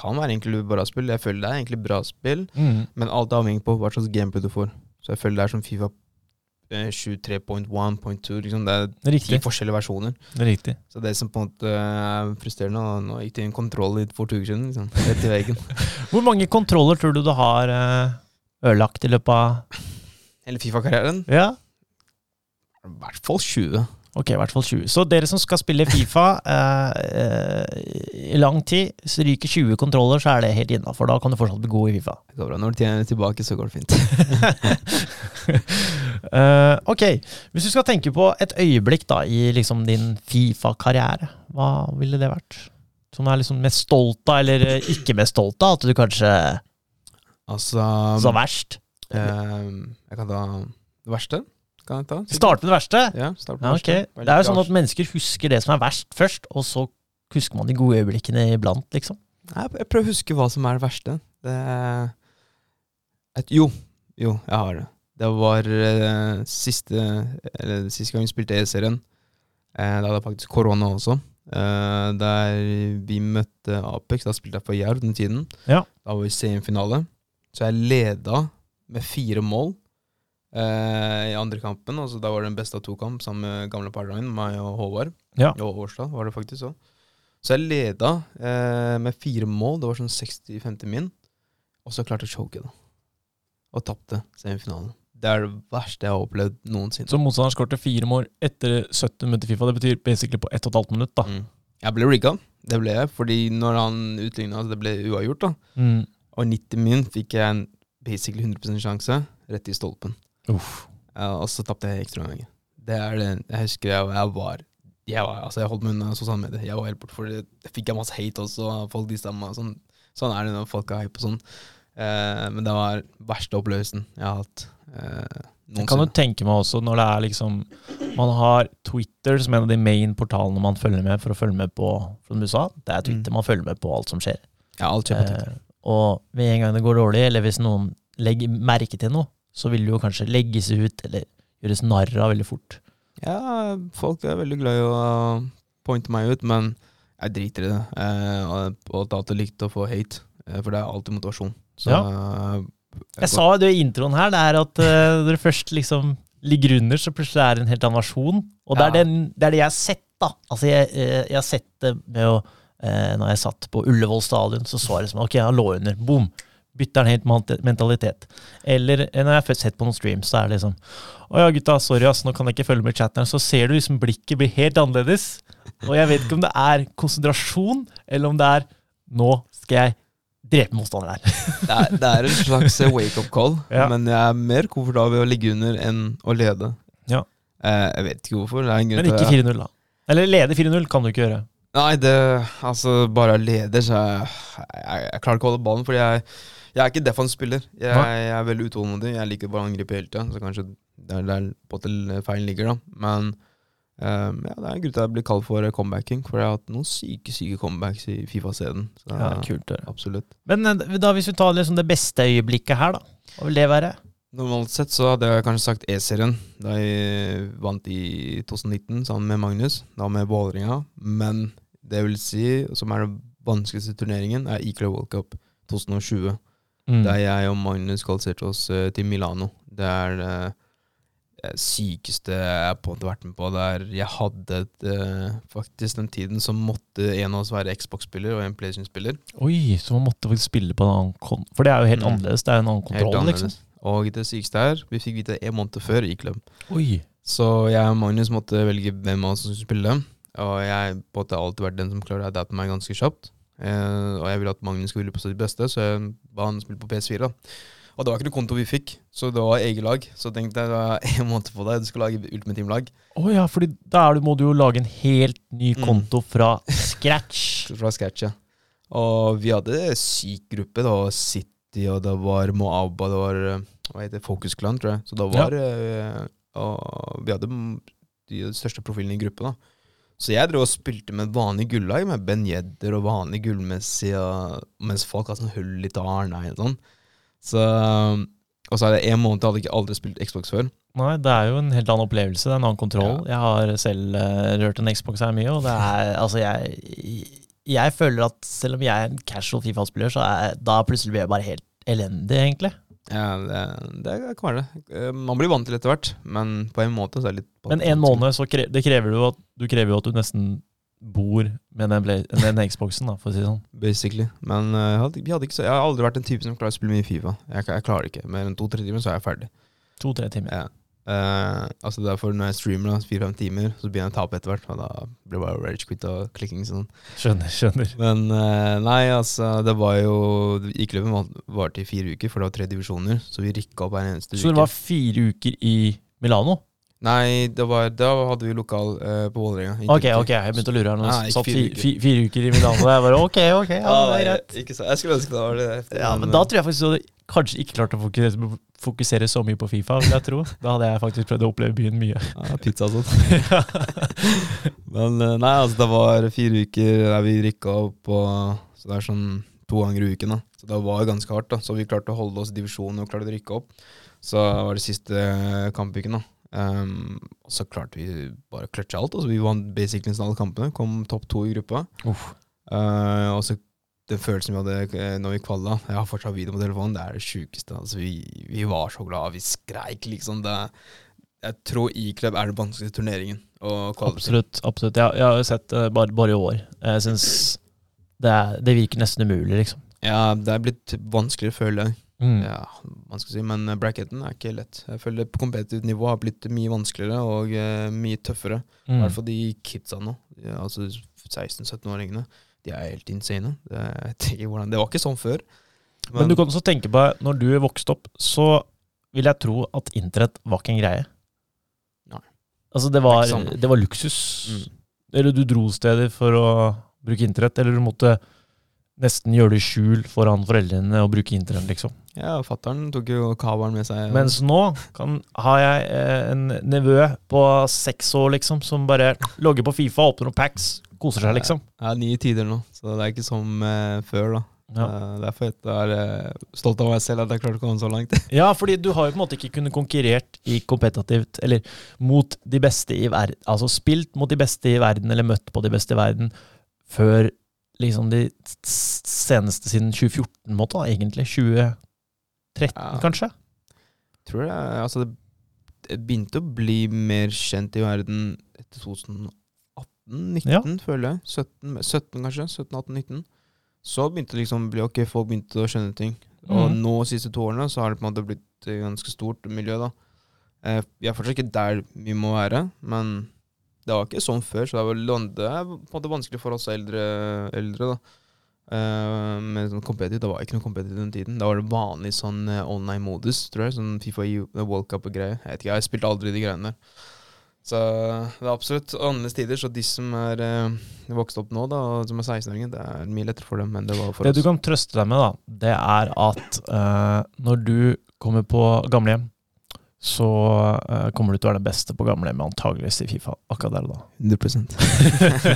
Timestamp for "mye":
295.34-295.50, 316.92-317.06, 349.46-349.56, 352.02-352.20, 396.52-396.68, 397.96-398.18, 493.10-493.28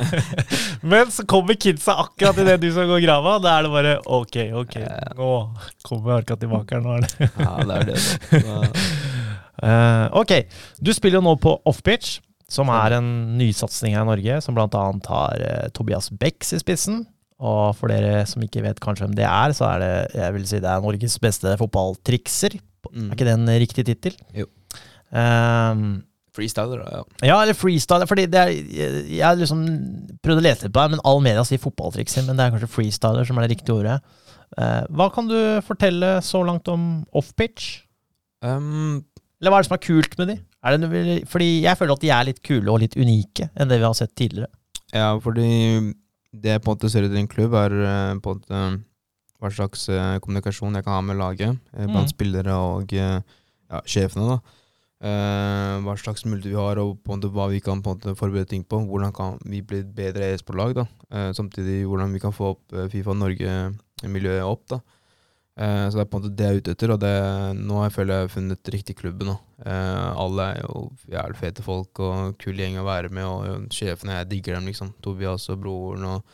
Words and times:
Men 0.93 1.09
så 1.15 1.25
kommer 1.25 1.57
kidsa 1.57 1.95
akkurat 2.03 2.37
idet 2.43 2.59
du 2.61 2.69
skal 2.69 2.85
gå 2.91 2.99
i 3.01 3.07
grava. 3.07 3.39
Da 3.41 3.55
er 3.57 3.63
det 3.65 3.73
bare 3.73 3.95
ok, 4.05 4.37
ok, 4.61 4.75
nå 5.17 5.29
kommer 5.89 6.19
Arka 6.19 6.37
tilbake 6.37 6.77
her. 6.77 6.85
Nå 6.85 6.91
er 6.99 7.03
det 7.07 7.15
Ja, 7.47 7.55
det 7.65 7.75
er 7.79 7.85
det. 7.89 7.97
det. 8.35 8.45
Eh, 9.65 10.07
Ok, 10.19 10.33
du 10.83 10.91
spiller 10.93 11.21
jo 11.21 11.25
nå 11.25 11.37
på 11.41 11.55
Offpitch, 11.71 12.19
som 12.51 12.69
er 12.75 12.91
en 12.97 13.07
nysatsing 13.39 13.95
her 13.95 14.03
i 14.03 14.09
Norge, 14.09 14.41
som 14.43 14.59
annet 14.59 15.07
har 15.09 15.37
uh, 15.47 15.69
Tobias 15.73 16.11
Becks 16.11 16.53
i 16.53 16.59
spissen. 16.61 17.07
Og 17.39 17.77
for 17.79 17.87
dere 17.89 18.27
som 18.29 18.43
ikke 18.45 18.63
vet 18.67 18.81
kanskje 18.83 19.05
hvem 19.07 19.15
det 19.17 19.25
er, 19.31 19.53
så 19.57 19.65
er 19.71 19.79
det 19.81 19.93
jeg 20.19 20.33
vil 20.37 20.47
si 20.51 20.59
det 20.61 20.69
er 20.69 20.83
Norges 20.85 21.17
beste 21.23 21.55
fotballtrikser. 21.63 22.59
Mm. 22.93 23.07
Er 23.07 23.17
ikke 23.17 23.29
det 23.29 23.37
en 23.37 23.55
riktig 23.63 23.87
tittel? 23.89 24.19
Jo. 24.37 24.49
Um, 25.15 26.03
Freestyler, 26.35 26.81
da. 26.83 26.91
Ja. 26.91 27.03
ja, 27.29 27.37
eller 27.45 27.55
freestyler. 27.55 28.09
Fordi 28.11 28.27
det 28.27 28.41
er, 28.41 28.51
jeg 29.15 29.39
liksom 29.39 29.63
prøvd 30.25 30.41
å 30.41 30.45
lese 30.45 30.67
litt 30.67 30.75
på 30.75 30.83
det, 30.83 30.97
men 30.97 31.03
all 31.07 31.23
media 31.23 31.45
sier 31.47 31.63
fotballtrikser, 31.63 32.27
men 32.27 32.39
det 32.39 32.47
er 32.47 32.55
kanskje 32.57 32.73
freestyler 32.75 33.29
som 33.29 33.39
er 33.39 33.47
det 33.47 33.55
riktige 33.55 33.77
ordet. 33.77 34.01
Uh, 34.59 34.83
hva 34.99 35.09
kan 35.15 35.31
du 35.31 35.39
fortelle 35.67 36.17
så 36.27 36.43
langt 36.47 36.69
om 36.71 37.05
offpitch? 37.15 37.85
Um, 38.45 39.05
Eller 39.41 39.55
hva 39.55 39.61
er 39.61 39.65
det 39.65 39.71
som 39.71 39.77
er 39.79 39.87
kult 39.87 40.19
med 40.19 40.33
de? 40.33 40.39
Er 40.65 40.75
det 40.75 40.81
noe, 40.83 41.19
fordi 41.31 41.49
jeg 41.63 41.79
føler 41.79 41.95
at 41.95 42.03
de 42.03 42.11
er 42.17 42.27
litt 42.31 42.43
kule 42.45 42.73
og 42.73 42.81
litt 42.83 42.97
unike 42.99 43.51
enn 43.55 43.71
det 43.71 43.79
vi 43.79 43.87
har 43.87 43.97
sett 43.99 44.15
tidligere. 44.17 44.51
ja, 44.95 45.13
fordi 45.21 45.49
det 46.35 46.55
jeg 46.55 46.63
på 46.65 46.71
en 46.71 46.75
måte 46.75 46.91
ser 46.91 47.07
ut 47.07 47.15
i 47.15 47.21
en 47.21 47.31
klubb, 47.31 47.55
er 47.55 47.75
eh, 47.79 48.17
på 48.23 48.33
en 48.33 48.41
måte 48.41 48.63
hva 49.45 49.53
slags 49.53 49.87
eh, 49.93 50.19
kommunikasjon 50.25 50.81
jeg 50.81 50.87
kan 50.87 50.97
ha 50.97 51.01
med 51.05 51.21
laget, 51.21 51.59
eh, 51.77 51.85
blant 51.87 52.09
Mm. 52.09 52.15
spillere 52.17 52.55
og 52.57 52.93
eh, 52.97 53.21
ja, 53.71 53.81
sjefene. 53.85 54.35
da. 54.39 54.61
Uh, 55.05 55.83
hva 55.85 55.99
slags 56.01 56.23
muligheter 56.25 56.49
vi 56.55 56.57
har, 56.57 56.79
og 56.81 56.95
på 57.05 57.13
en 57.13 57.19
måte 57.19 57.29
hva 57.35 57.51
vi 57.51 57.59
kan 57.61 57.83
på 57.85 57.93
en 57.93 57.99
måte 57.99 58.15
forberede 58.17 58.49
ting 58.49 58.63
på. 58.65 58.79
Hvordan 58.89 59.13
kan 59.13 59.35
vi 59.45 59.61
bli 59.61 59.83
et 59.83 59.91
bedre 59.93 60.31
e-sportlag? 60.33 60.73
da. 60.79 60.87
Eh, 61.11 61.31
samtidig 61.37 61.83
hvordan 61.85 62.15
vi 62.15 62.23
kan 62.23 62.33
få 62.33 62.55
opp 62.55 62.73
Fifa 62.89 63.13
Norge-miljøet 63.13 64.47
opp. 64.49 64.65
da. 64.71 64.79
Uh, 65.61 65.87
så 65.91 65.99
det 65.99 66.07
er 66.07 66.09
på 66.09 66.17
en 66.17 66.23
måte 66.23 66.37
det 66.39 66.47
jeg 66.47 66.55
er 66.55 66.63
ute 66.63 66.73
etter, 66.73 66.95
og 66.95 67.01
det, 67.03 67.13
nå 67.61 67.77
har 67.83 67.91
jeg 67.91 67.97
føler 67.99 68.15
jeg 68.15 68.25
har 68.25 68.33
funnet 68.33 68.73
riktig 68.73 68.97
klubben. 68.97 69.27
nå. 69.29 69.37
Alle 69.67 70.49
er 70.55 70.63
jo 70.65 70.87
jævlig 71.13 71.37
fete 71.43 71.63
folk 71.63 72.01
og 72.01 72.39
kul 72.41 72.57
gjeng 72.59 72.79
å 72.81 72.89
være 72.89 73.13
med, 73.13 73.25
og, 73.29 73.69
sjefene, 73.75 74.23
jeg 74.23 74.31
digger 74.33 74.57
dem, 74.57 74.71
liksom. 74.73 74.95
Tobias 75.05 75.51
og 75.53 75.61
broren. 75.61 76.05
og 76.05 76.25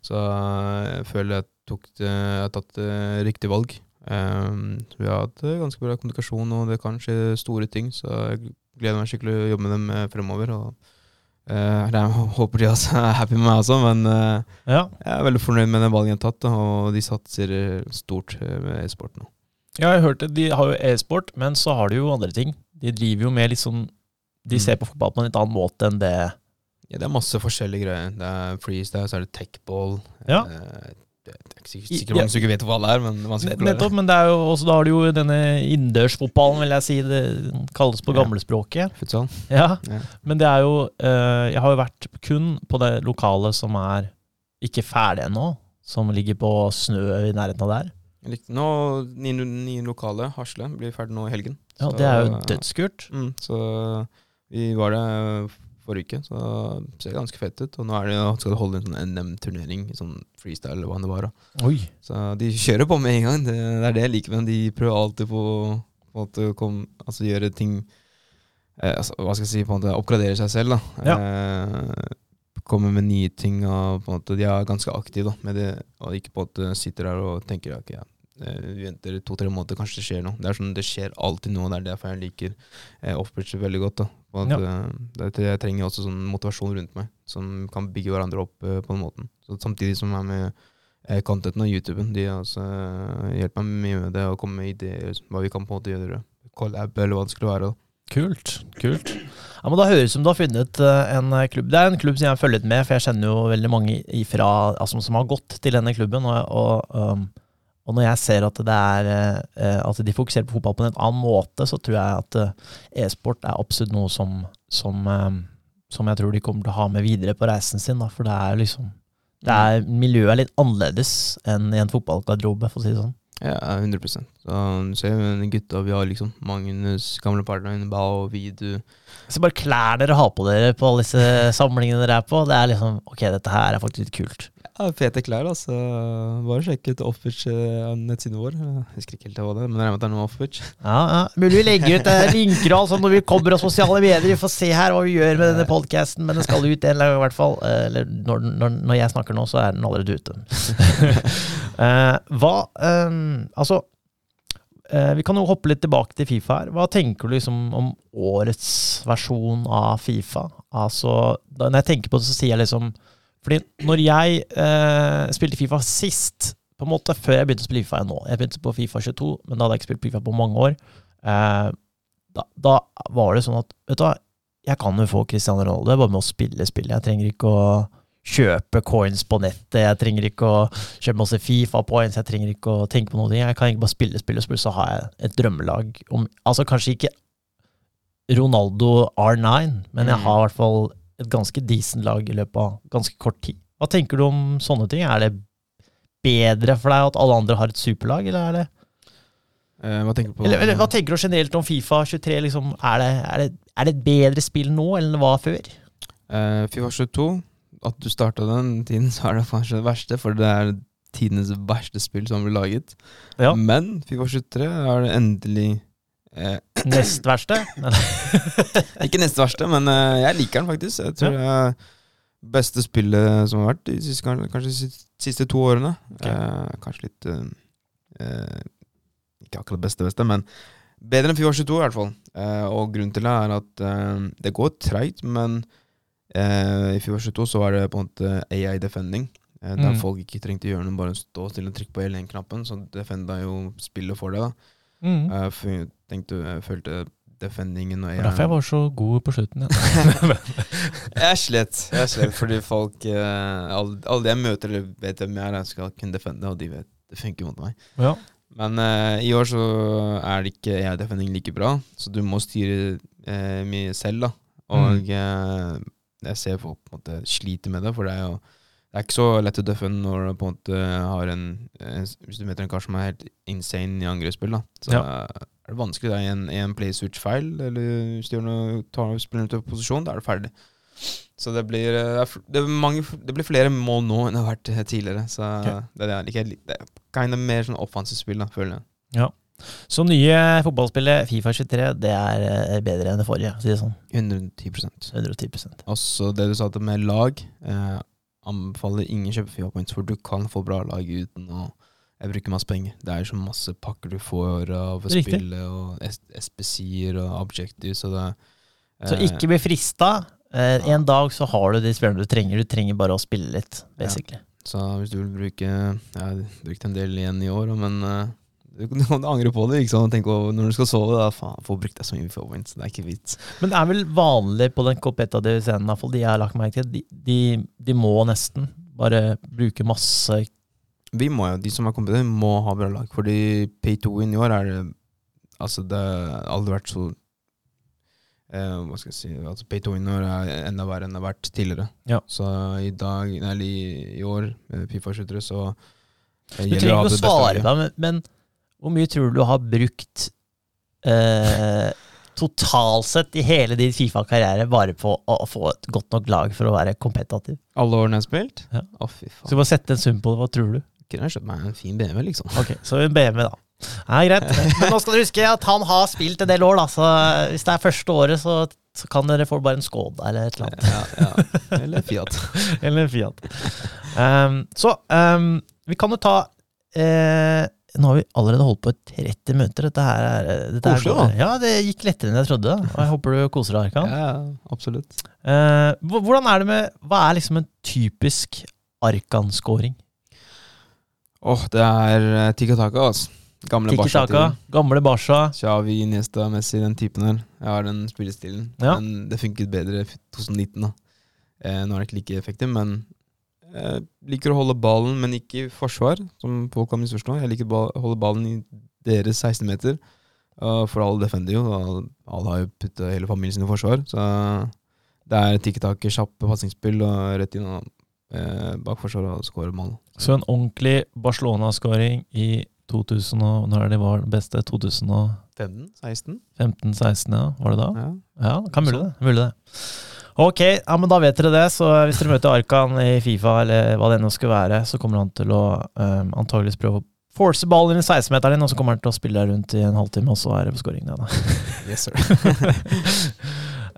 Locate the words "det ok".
429.40-430.60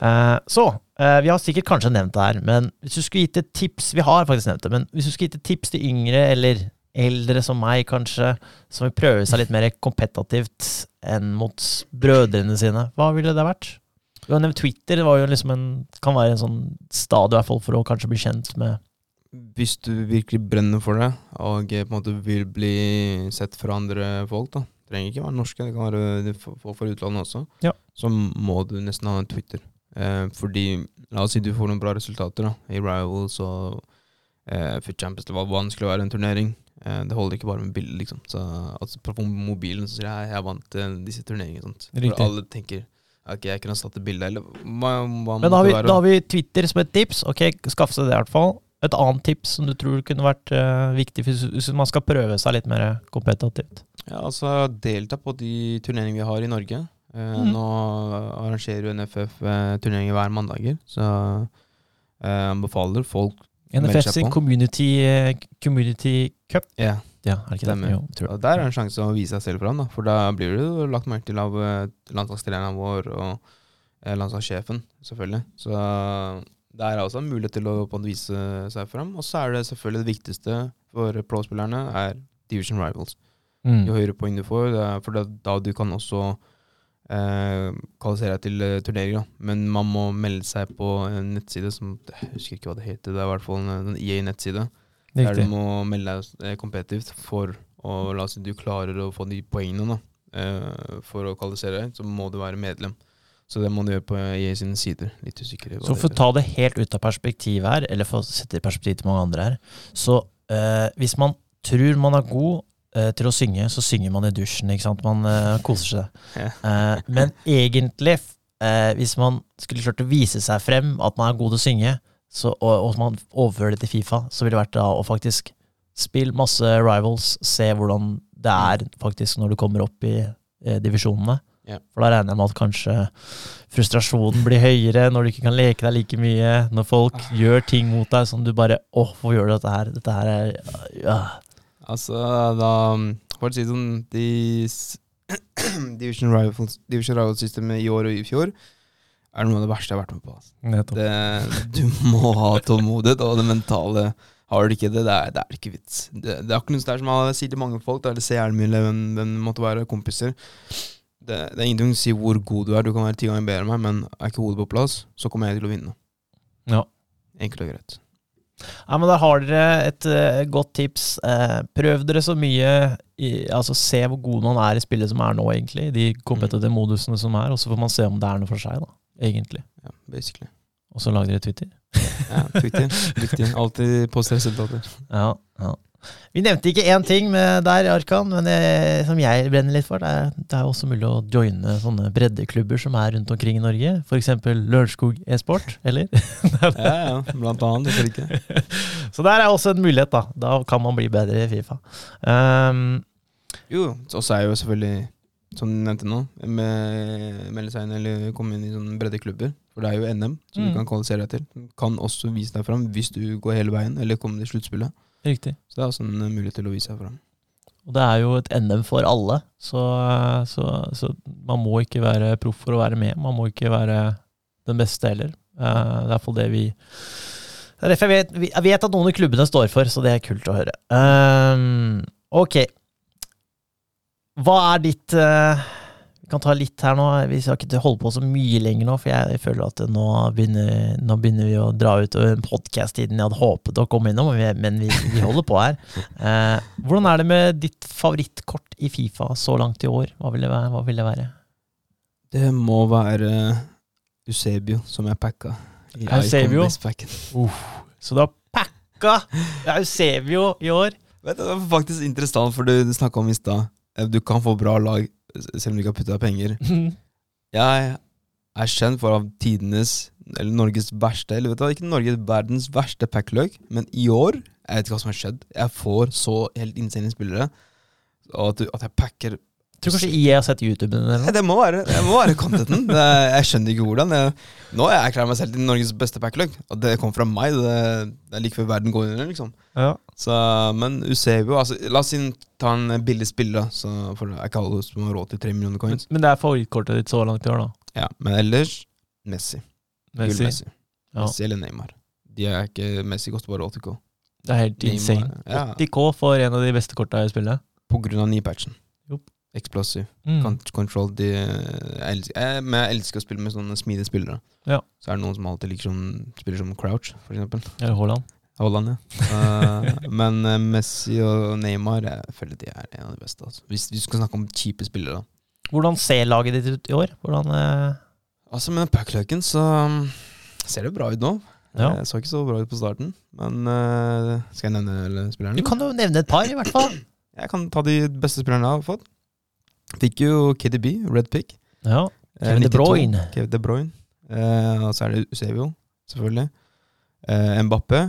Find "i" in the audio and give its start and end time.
32.70-32.78, 48.14-48.20, 56.44-56.50, 93.26-93.32, 108.62-108.64, 114.26-114.32, 130.04-130.18, 147.82-147.90, 148.20-148.22, 173.20-173.44, 174.78-174.84, 193.58-193.62, 201.46-201.50, 208.68-208.72, 229.08-229.12, 248.76-248.90, 249.86-249.90, 255.96-256.10, 260.60-260.74, 263.30-263.34, 273.92-274.08, 297.46-297.52, 307.24-307.30, 326.88-326.94, 336.48-336.54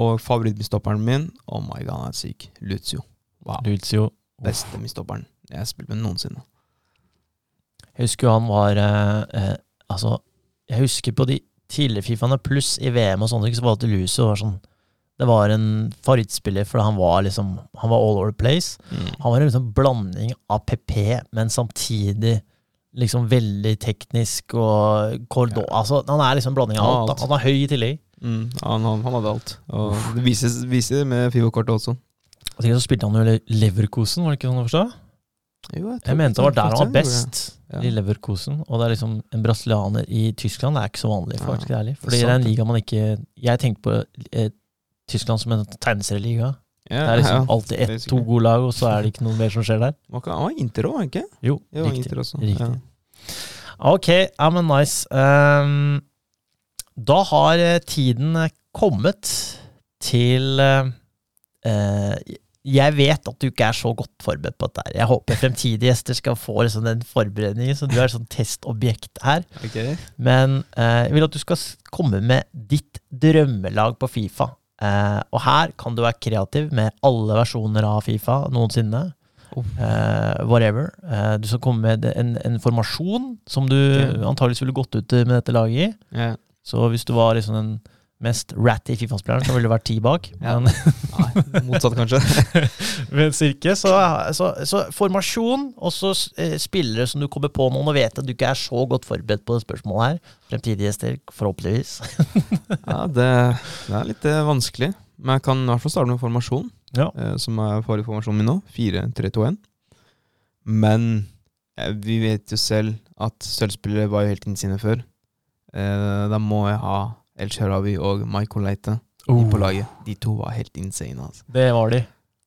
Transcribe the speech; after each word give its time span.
Og 0.00 0.20
favorittmistopperen 0.22 1.02
min, 1.02 1.30
oh 1.46 1.62
my 1.62 1.82
god, 1.82 1.96
han 1.96 2.14
er 2.14 2.16
syk. 2.18 2.50
Lucio. 2.60 3.02
Wow. 3.46 3.58
Lucio. 3.66 4.10
Beste 4.44 4.78
mistopperen 4.78 5.26
jeg 5.50 5.58
har 5.58 5.68
spilt 5.68 5.90
med 5.90 6.00
noensinne. 6.00 6.42
Jeg 7.96 8.06
husker 8.06 8.28
jo 8.28 8.34
han 8.38 8.48
var 8.48 8.78
eh, 8.78 9.22
eh, 9.34 9.56
Altså, 9.90 10.18
jeg 10.70 10.78
husker 10.84 11.12
på 11.12 11.24
de 11.26 11.40
tidligere 11.68 12.06
Fifaene 12.06 12.38
pluss 12.38 12.76
i 12.78 12.92
VM 12.94 13.22
og 13.22 13.30
sånne 13.30 13.48
ting, 13.48 13.56
så 13.58 13.64
var 13.64 13.78
det 13.80 13.90
Lucio 13.90 14.28
var 14.28 14.38
sånn 14.38 14.58
Det 15.20 15.26
var 15.28 15.52
en 15.52 15.66
favorittspiller 16.06 16.64
fordi 16.64 16.84
han 16.86 16.96
var 16.96 17.22
liksom 17.26 17.50
Han 17.82 17.90
var 17.92 17.98
all 18.00 18.16
over 18.22 18.30
the 18.32 18.38
place. 18.40 18.78
Han 19.20 19.32
var 19.34 19.40
en 19.42 19.50
liksom 19.50 19.66
blanding 19.76 20.32
av 20.48 20.62
PP, 20.64 20.94
men 21.36 21.50
samtidig 21.52 22.38
liksom 22.96 23.28
veldig 23.30 23.74
teknisk 23.78 24.54
og 24.58 25.20
Cordo... 25.30 25.62
Ja. 25.62 25.82
Altså, 25.82 26.00
han 26.08 26.22
er 26.24 26.38
liksom 26.40 26.50
en 26.54 26.56
blanding 26.58 26.80
av 26.80 26.86
Ja, 26.88 26.94
alt. 27.02 27.12
Alt. 27.12 27.20
Han 27.26 27.36
er 27.36 27.44
høy 27.44 27.58
i 27.60 27.68
tillegg. 27.70 28.00
Mm, 28.20 28.40
han, 28.64 28.82
han, 28.88 29.04
han 29.04 29.14
hadde 29.18 29.30
alt. 29.36 29.52
Og 29.70 29.94
det 30.16 30.24
vises, 30.24 30.56
viser 30.68 31.04
med 31.08 31.30
Fivo-kortet 31.32 31.76
også. 31.76 31.94
Og 32.56 32.66
så 32.66 32.80
spilte 32.82 33.06
han 33.08 33.16
jo 33.20 33.38
Leverkosen, 33.60 34.24
var 34.24 34.34
det 34.34 34.40
ikke 34.40 34.50
sånn 34.50 34.60
å 34.60 34.66
forstå? 34.66 34.82
Jo, 35.76 35.94
Jeg 36.02 36.16
mente 36.18 36.40
det 36.40 36.44
var 36.48 36.56
der 36.56 36.74
han 36.74 36.80
var 36.88 36.92
best. 36.96 37.40
Ja. 37.70 37.80
I 37.86 37.92
Leverkosen. 37.94 38.62
Og 38.66 38.80
det 38.80 38.86
er 38.88 38.92
liksom 38.96 39.12
en 39.36 39.42
brasilianer 39.44 40.08
i 40.08 40.32
Tyskland. 40.34 40.74
Det 40.76 40.82
er 40.82 40.90
ikke 40.90 41.02
så 41.04 41.12
vanlig, 41.12 41.38
Ja, 41.38 41.46
faktisk. 41.46 41.70
ærlig. 41.76 41.94
det 41.94 42.00
er 42.00 42.04
Fordi 42.08 42.20
det 42.24 42.28
er 42.32 42.34
en 42.40 42.48
liga 42.48 42.64
man 42.66 42.80
ikke 42.80 43.02
Jeg 43.46 43.60
tenkte 43.62 43.82
på 43.86 43.94
eh, 44.32 44.50
Tyskland 45.10 45.42
som 45.42 45.54
en 45.56 45.64
tegneserieliga. 45.78 46.54
Ja, 46.90 47.04
Det 47.04 47.10
er 47.12 47.20
liksom 47.20 47.50
alltid 47.54 47.76
ett, 47.78 47.86
to 47.86 47.92
basically. 47.94 48.24
gode 48.26 48.42
lag, 48.42 48.66
og 48.66 48.74
så 48.74 48.88
er 48.90 49.02
det 49.02 49.12
ikke 49.12 49.26
noe 49.26 49.38
mer 49.38 49.52
som 49.54 49.66
skjer 49.66 49.82
der. 49.82 49.94
Det 50.10 50.22
han 50.32 50.46
var 50.46 50.56
Inter 50.58 50.88
òg, 50.90 51.00
ikke? 51.06 51.24
Jo, 51.46 51.60
Jo, 51.70 51.84
riktig. 51.86 52.04
Inter 52.06 52.22
også. 52.24 52.40
riktig. 52.42 52.70
Ok, 53.78 54.08
ja, 54.08 54.50
men 54.50 54.66
nice. 54.68 55.06
Um, 55.14 56.00
da 56.96 57.22
har 57.30 57.62
eh, 57.62 57.78
tiden 57.86 58.36
eh, 58.36 58.50
kommet 58.76 59.30
til 60.02 60.60
eh, 60.60 60.90
jeg 62.60 62.92
vet 62.96 63.28
at 63.28 63.36
du 63.40 63.48
ikke 63.48 63.70
er 63.70 63.76
så 63.76 63.92
godt 63.96 64.12
forberedt 64.22 64.58
på 64.60 64.68
dette. 64.68 64.82
her. 64.86 64.96
Jeg 65.00 65.08
håper 65.08 65.38
fremtidige 65.40 65.88
gjester 65.88 66.16
skal 66.18 66.36
få 66.36 66.62
liksom 66.62 66.84
den 66.84 67.02
forberedningen, 67.08 67.76
så 67.76 67.88
du 67.88 67.96
er 67.96 68.12
sånn 68.12 68.28
testobjekt 68.30 69.22
her. 69.24 69.46
Men 70.20 70.60
uh, 70.76 71.06
jeg 71.06 71.14
vil 71.16 71.24
at 71.24 71.32
du 71.32 71.40
skal 71.40 71.62
komme 71.90 72.20
med 72.20 72.44
ditt 72.52 73.00
drømmelag 73.08 73.96
på 74.00 74.10
Fifa. 74.12 74.50
Eh, 74.80 75.20
og 75.34 75.42
her 75.44 75.72
kan 75.80 75.96
du 75.96 76.04
være 76.04 76.20
kreativ 76.22 76.70
med 76.76 76.94
alle 77.04 77.36
versjoner 77.36 77.86
av 77.86 78.04
Fifa 78.06 78.42
noensinne. 78.52 79.10
Oh. 79.58 79.66
Eh, 79.82 80.44
whatever. 80.46 80.92
Eh, 81.04 81.34
du 81.42 81.48
skal 81.50 81.62
komme 81.64 81.82
med 81.84 82.06
en, 82.14 82.36
en 82.46 82.60
formasjon 82.62 83.34
som 83.50 83.66
du 83.68 83.76
yeah. 83.76 84.14
antageligvis 84.28 84.62
ville 84.62 84.76
gått 84.76 84.94
ut 84.94 85.16
med 85.24 85.34
dette 85.34 85.54
laget 85.56 85.90
i. 85.90 86.16
Yeah. 86.16 86.38
Så 86.64 86.86
hvis 86.92 87.04
du 87.08 87.14
var 87.16 87.34
liksom 87.36 87.56
den 87.58 87.72
mest 88.20 88.52
ratty 88.52 88.94
Fifa-spilleren, 89.00 89.44
så 89.46 89.54
ville 89.54 89.64
det 89.64 89.72
vært 89.72 89.86
ti 89.88 89.94
bak. 90.04 90.26
Ja. 90.42 90.58
Men, 90.60 90.68
Nei, 91.16 91.62
motsatt, 91.70 91.94
kanskje. 91.96 92.20
men 93.16 93.32
cirka, 93.36 93.72
så, 93.80 93.92
så, 94.36 94.50
så 94.68 94.82
formasjon, 94.92 95.70
og 95.80 95.94
så 95.96 96.10
eh, 96.40 96.56
spillere 96.60 97.06
som 97.08 97.22
du 97.24 97.28
kommer 97.32 97.48
på 97.56 97.70
nå. 97.72 97.80
Nå 97.86 97.94
vet 97.96 98.10
jeg 98.10 98.20
at 98.20 98.28
du 98.28 98.34
ikke 98.34 98.50
er 98.52 98.60
så 98.60 98.82
godt 98.90 99.08
forberedt 99.08 99.46
på 99.48 99.56
det 99.56 99.64
spørsmålet 99.64 100.04
her. 100.04 100.34
Fremtidige 100.52 100.90
gjester, 100.90 101.16
forhåpentligvis. 101.32 101.96
Ja, 102.90 103.04
det, 103.08 103.28
det 103.88 103.96
er 103.96 104.08
litt 104.12 104.26
eh, 104.28 104.42
vanskelig. 104.46 104.92
Men 105.20 105.36
jeg 105.38 105.44
kan 105.48 105.64
i 105.64 105.68
hvert 105.72 105.82
fall 105.84 105.92
starte 105.96 106.12
med 106.12 106.20
formasjon, 106.22 106.68
Ja. 106.96 107.08
eh, 107.16 107.34
som 107.40 107.58
er 107.64 107.82
forrige 107.86 108.08
formasjonen 108.08 108.40
min 108.42 108.48
nå. 108.52 108.58
4-3-2-1. 108.76 109.56
Men 110.70 111.06
eh, 111.80 111.92
vi 111.96 112.18
vet 112.24 112.52
jo 112.52 112.58
selv 112.60 112.98
at 113.20 113.36
sølvspillere 113.44 114.10
var 114.12 114.24
jo 114.26 114.32
helt 114.34 114.46
insane 114.48 114.78
før. 114.80 115.00
Eh, 115.72 116.28
da 116.32 116.38
må 116.42 116.66
jeg 116.70 116.80
ha 116.82 116.98
El 117.40 117.50
Sharawi 117.54 117.96
og 117.98 118.26
Michael 118.28 118.66
Leite 118.70 118.98
Oh. 119.28 119.44
på 119.52 119.58
laget. 119.60 119.86
De 120.06 120.14
to 120.18 120.32
var 120.38 120.54
helt 120.56 120.72
insane. 120.80 121.20
Altså. 121.22 121.44
Det 121.52 121.66
var 121.76 121.90
de. 121.92 121.98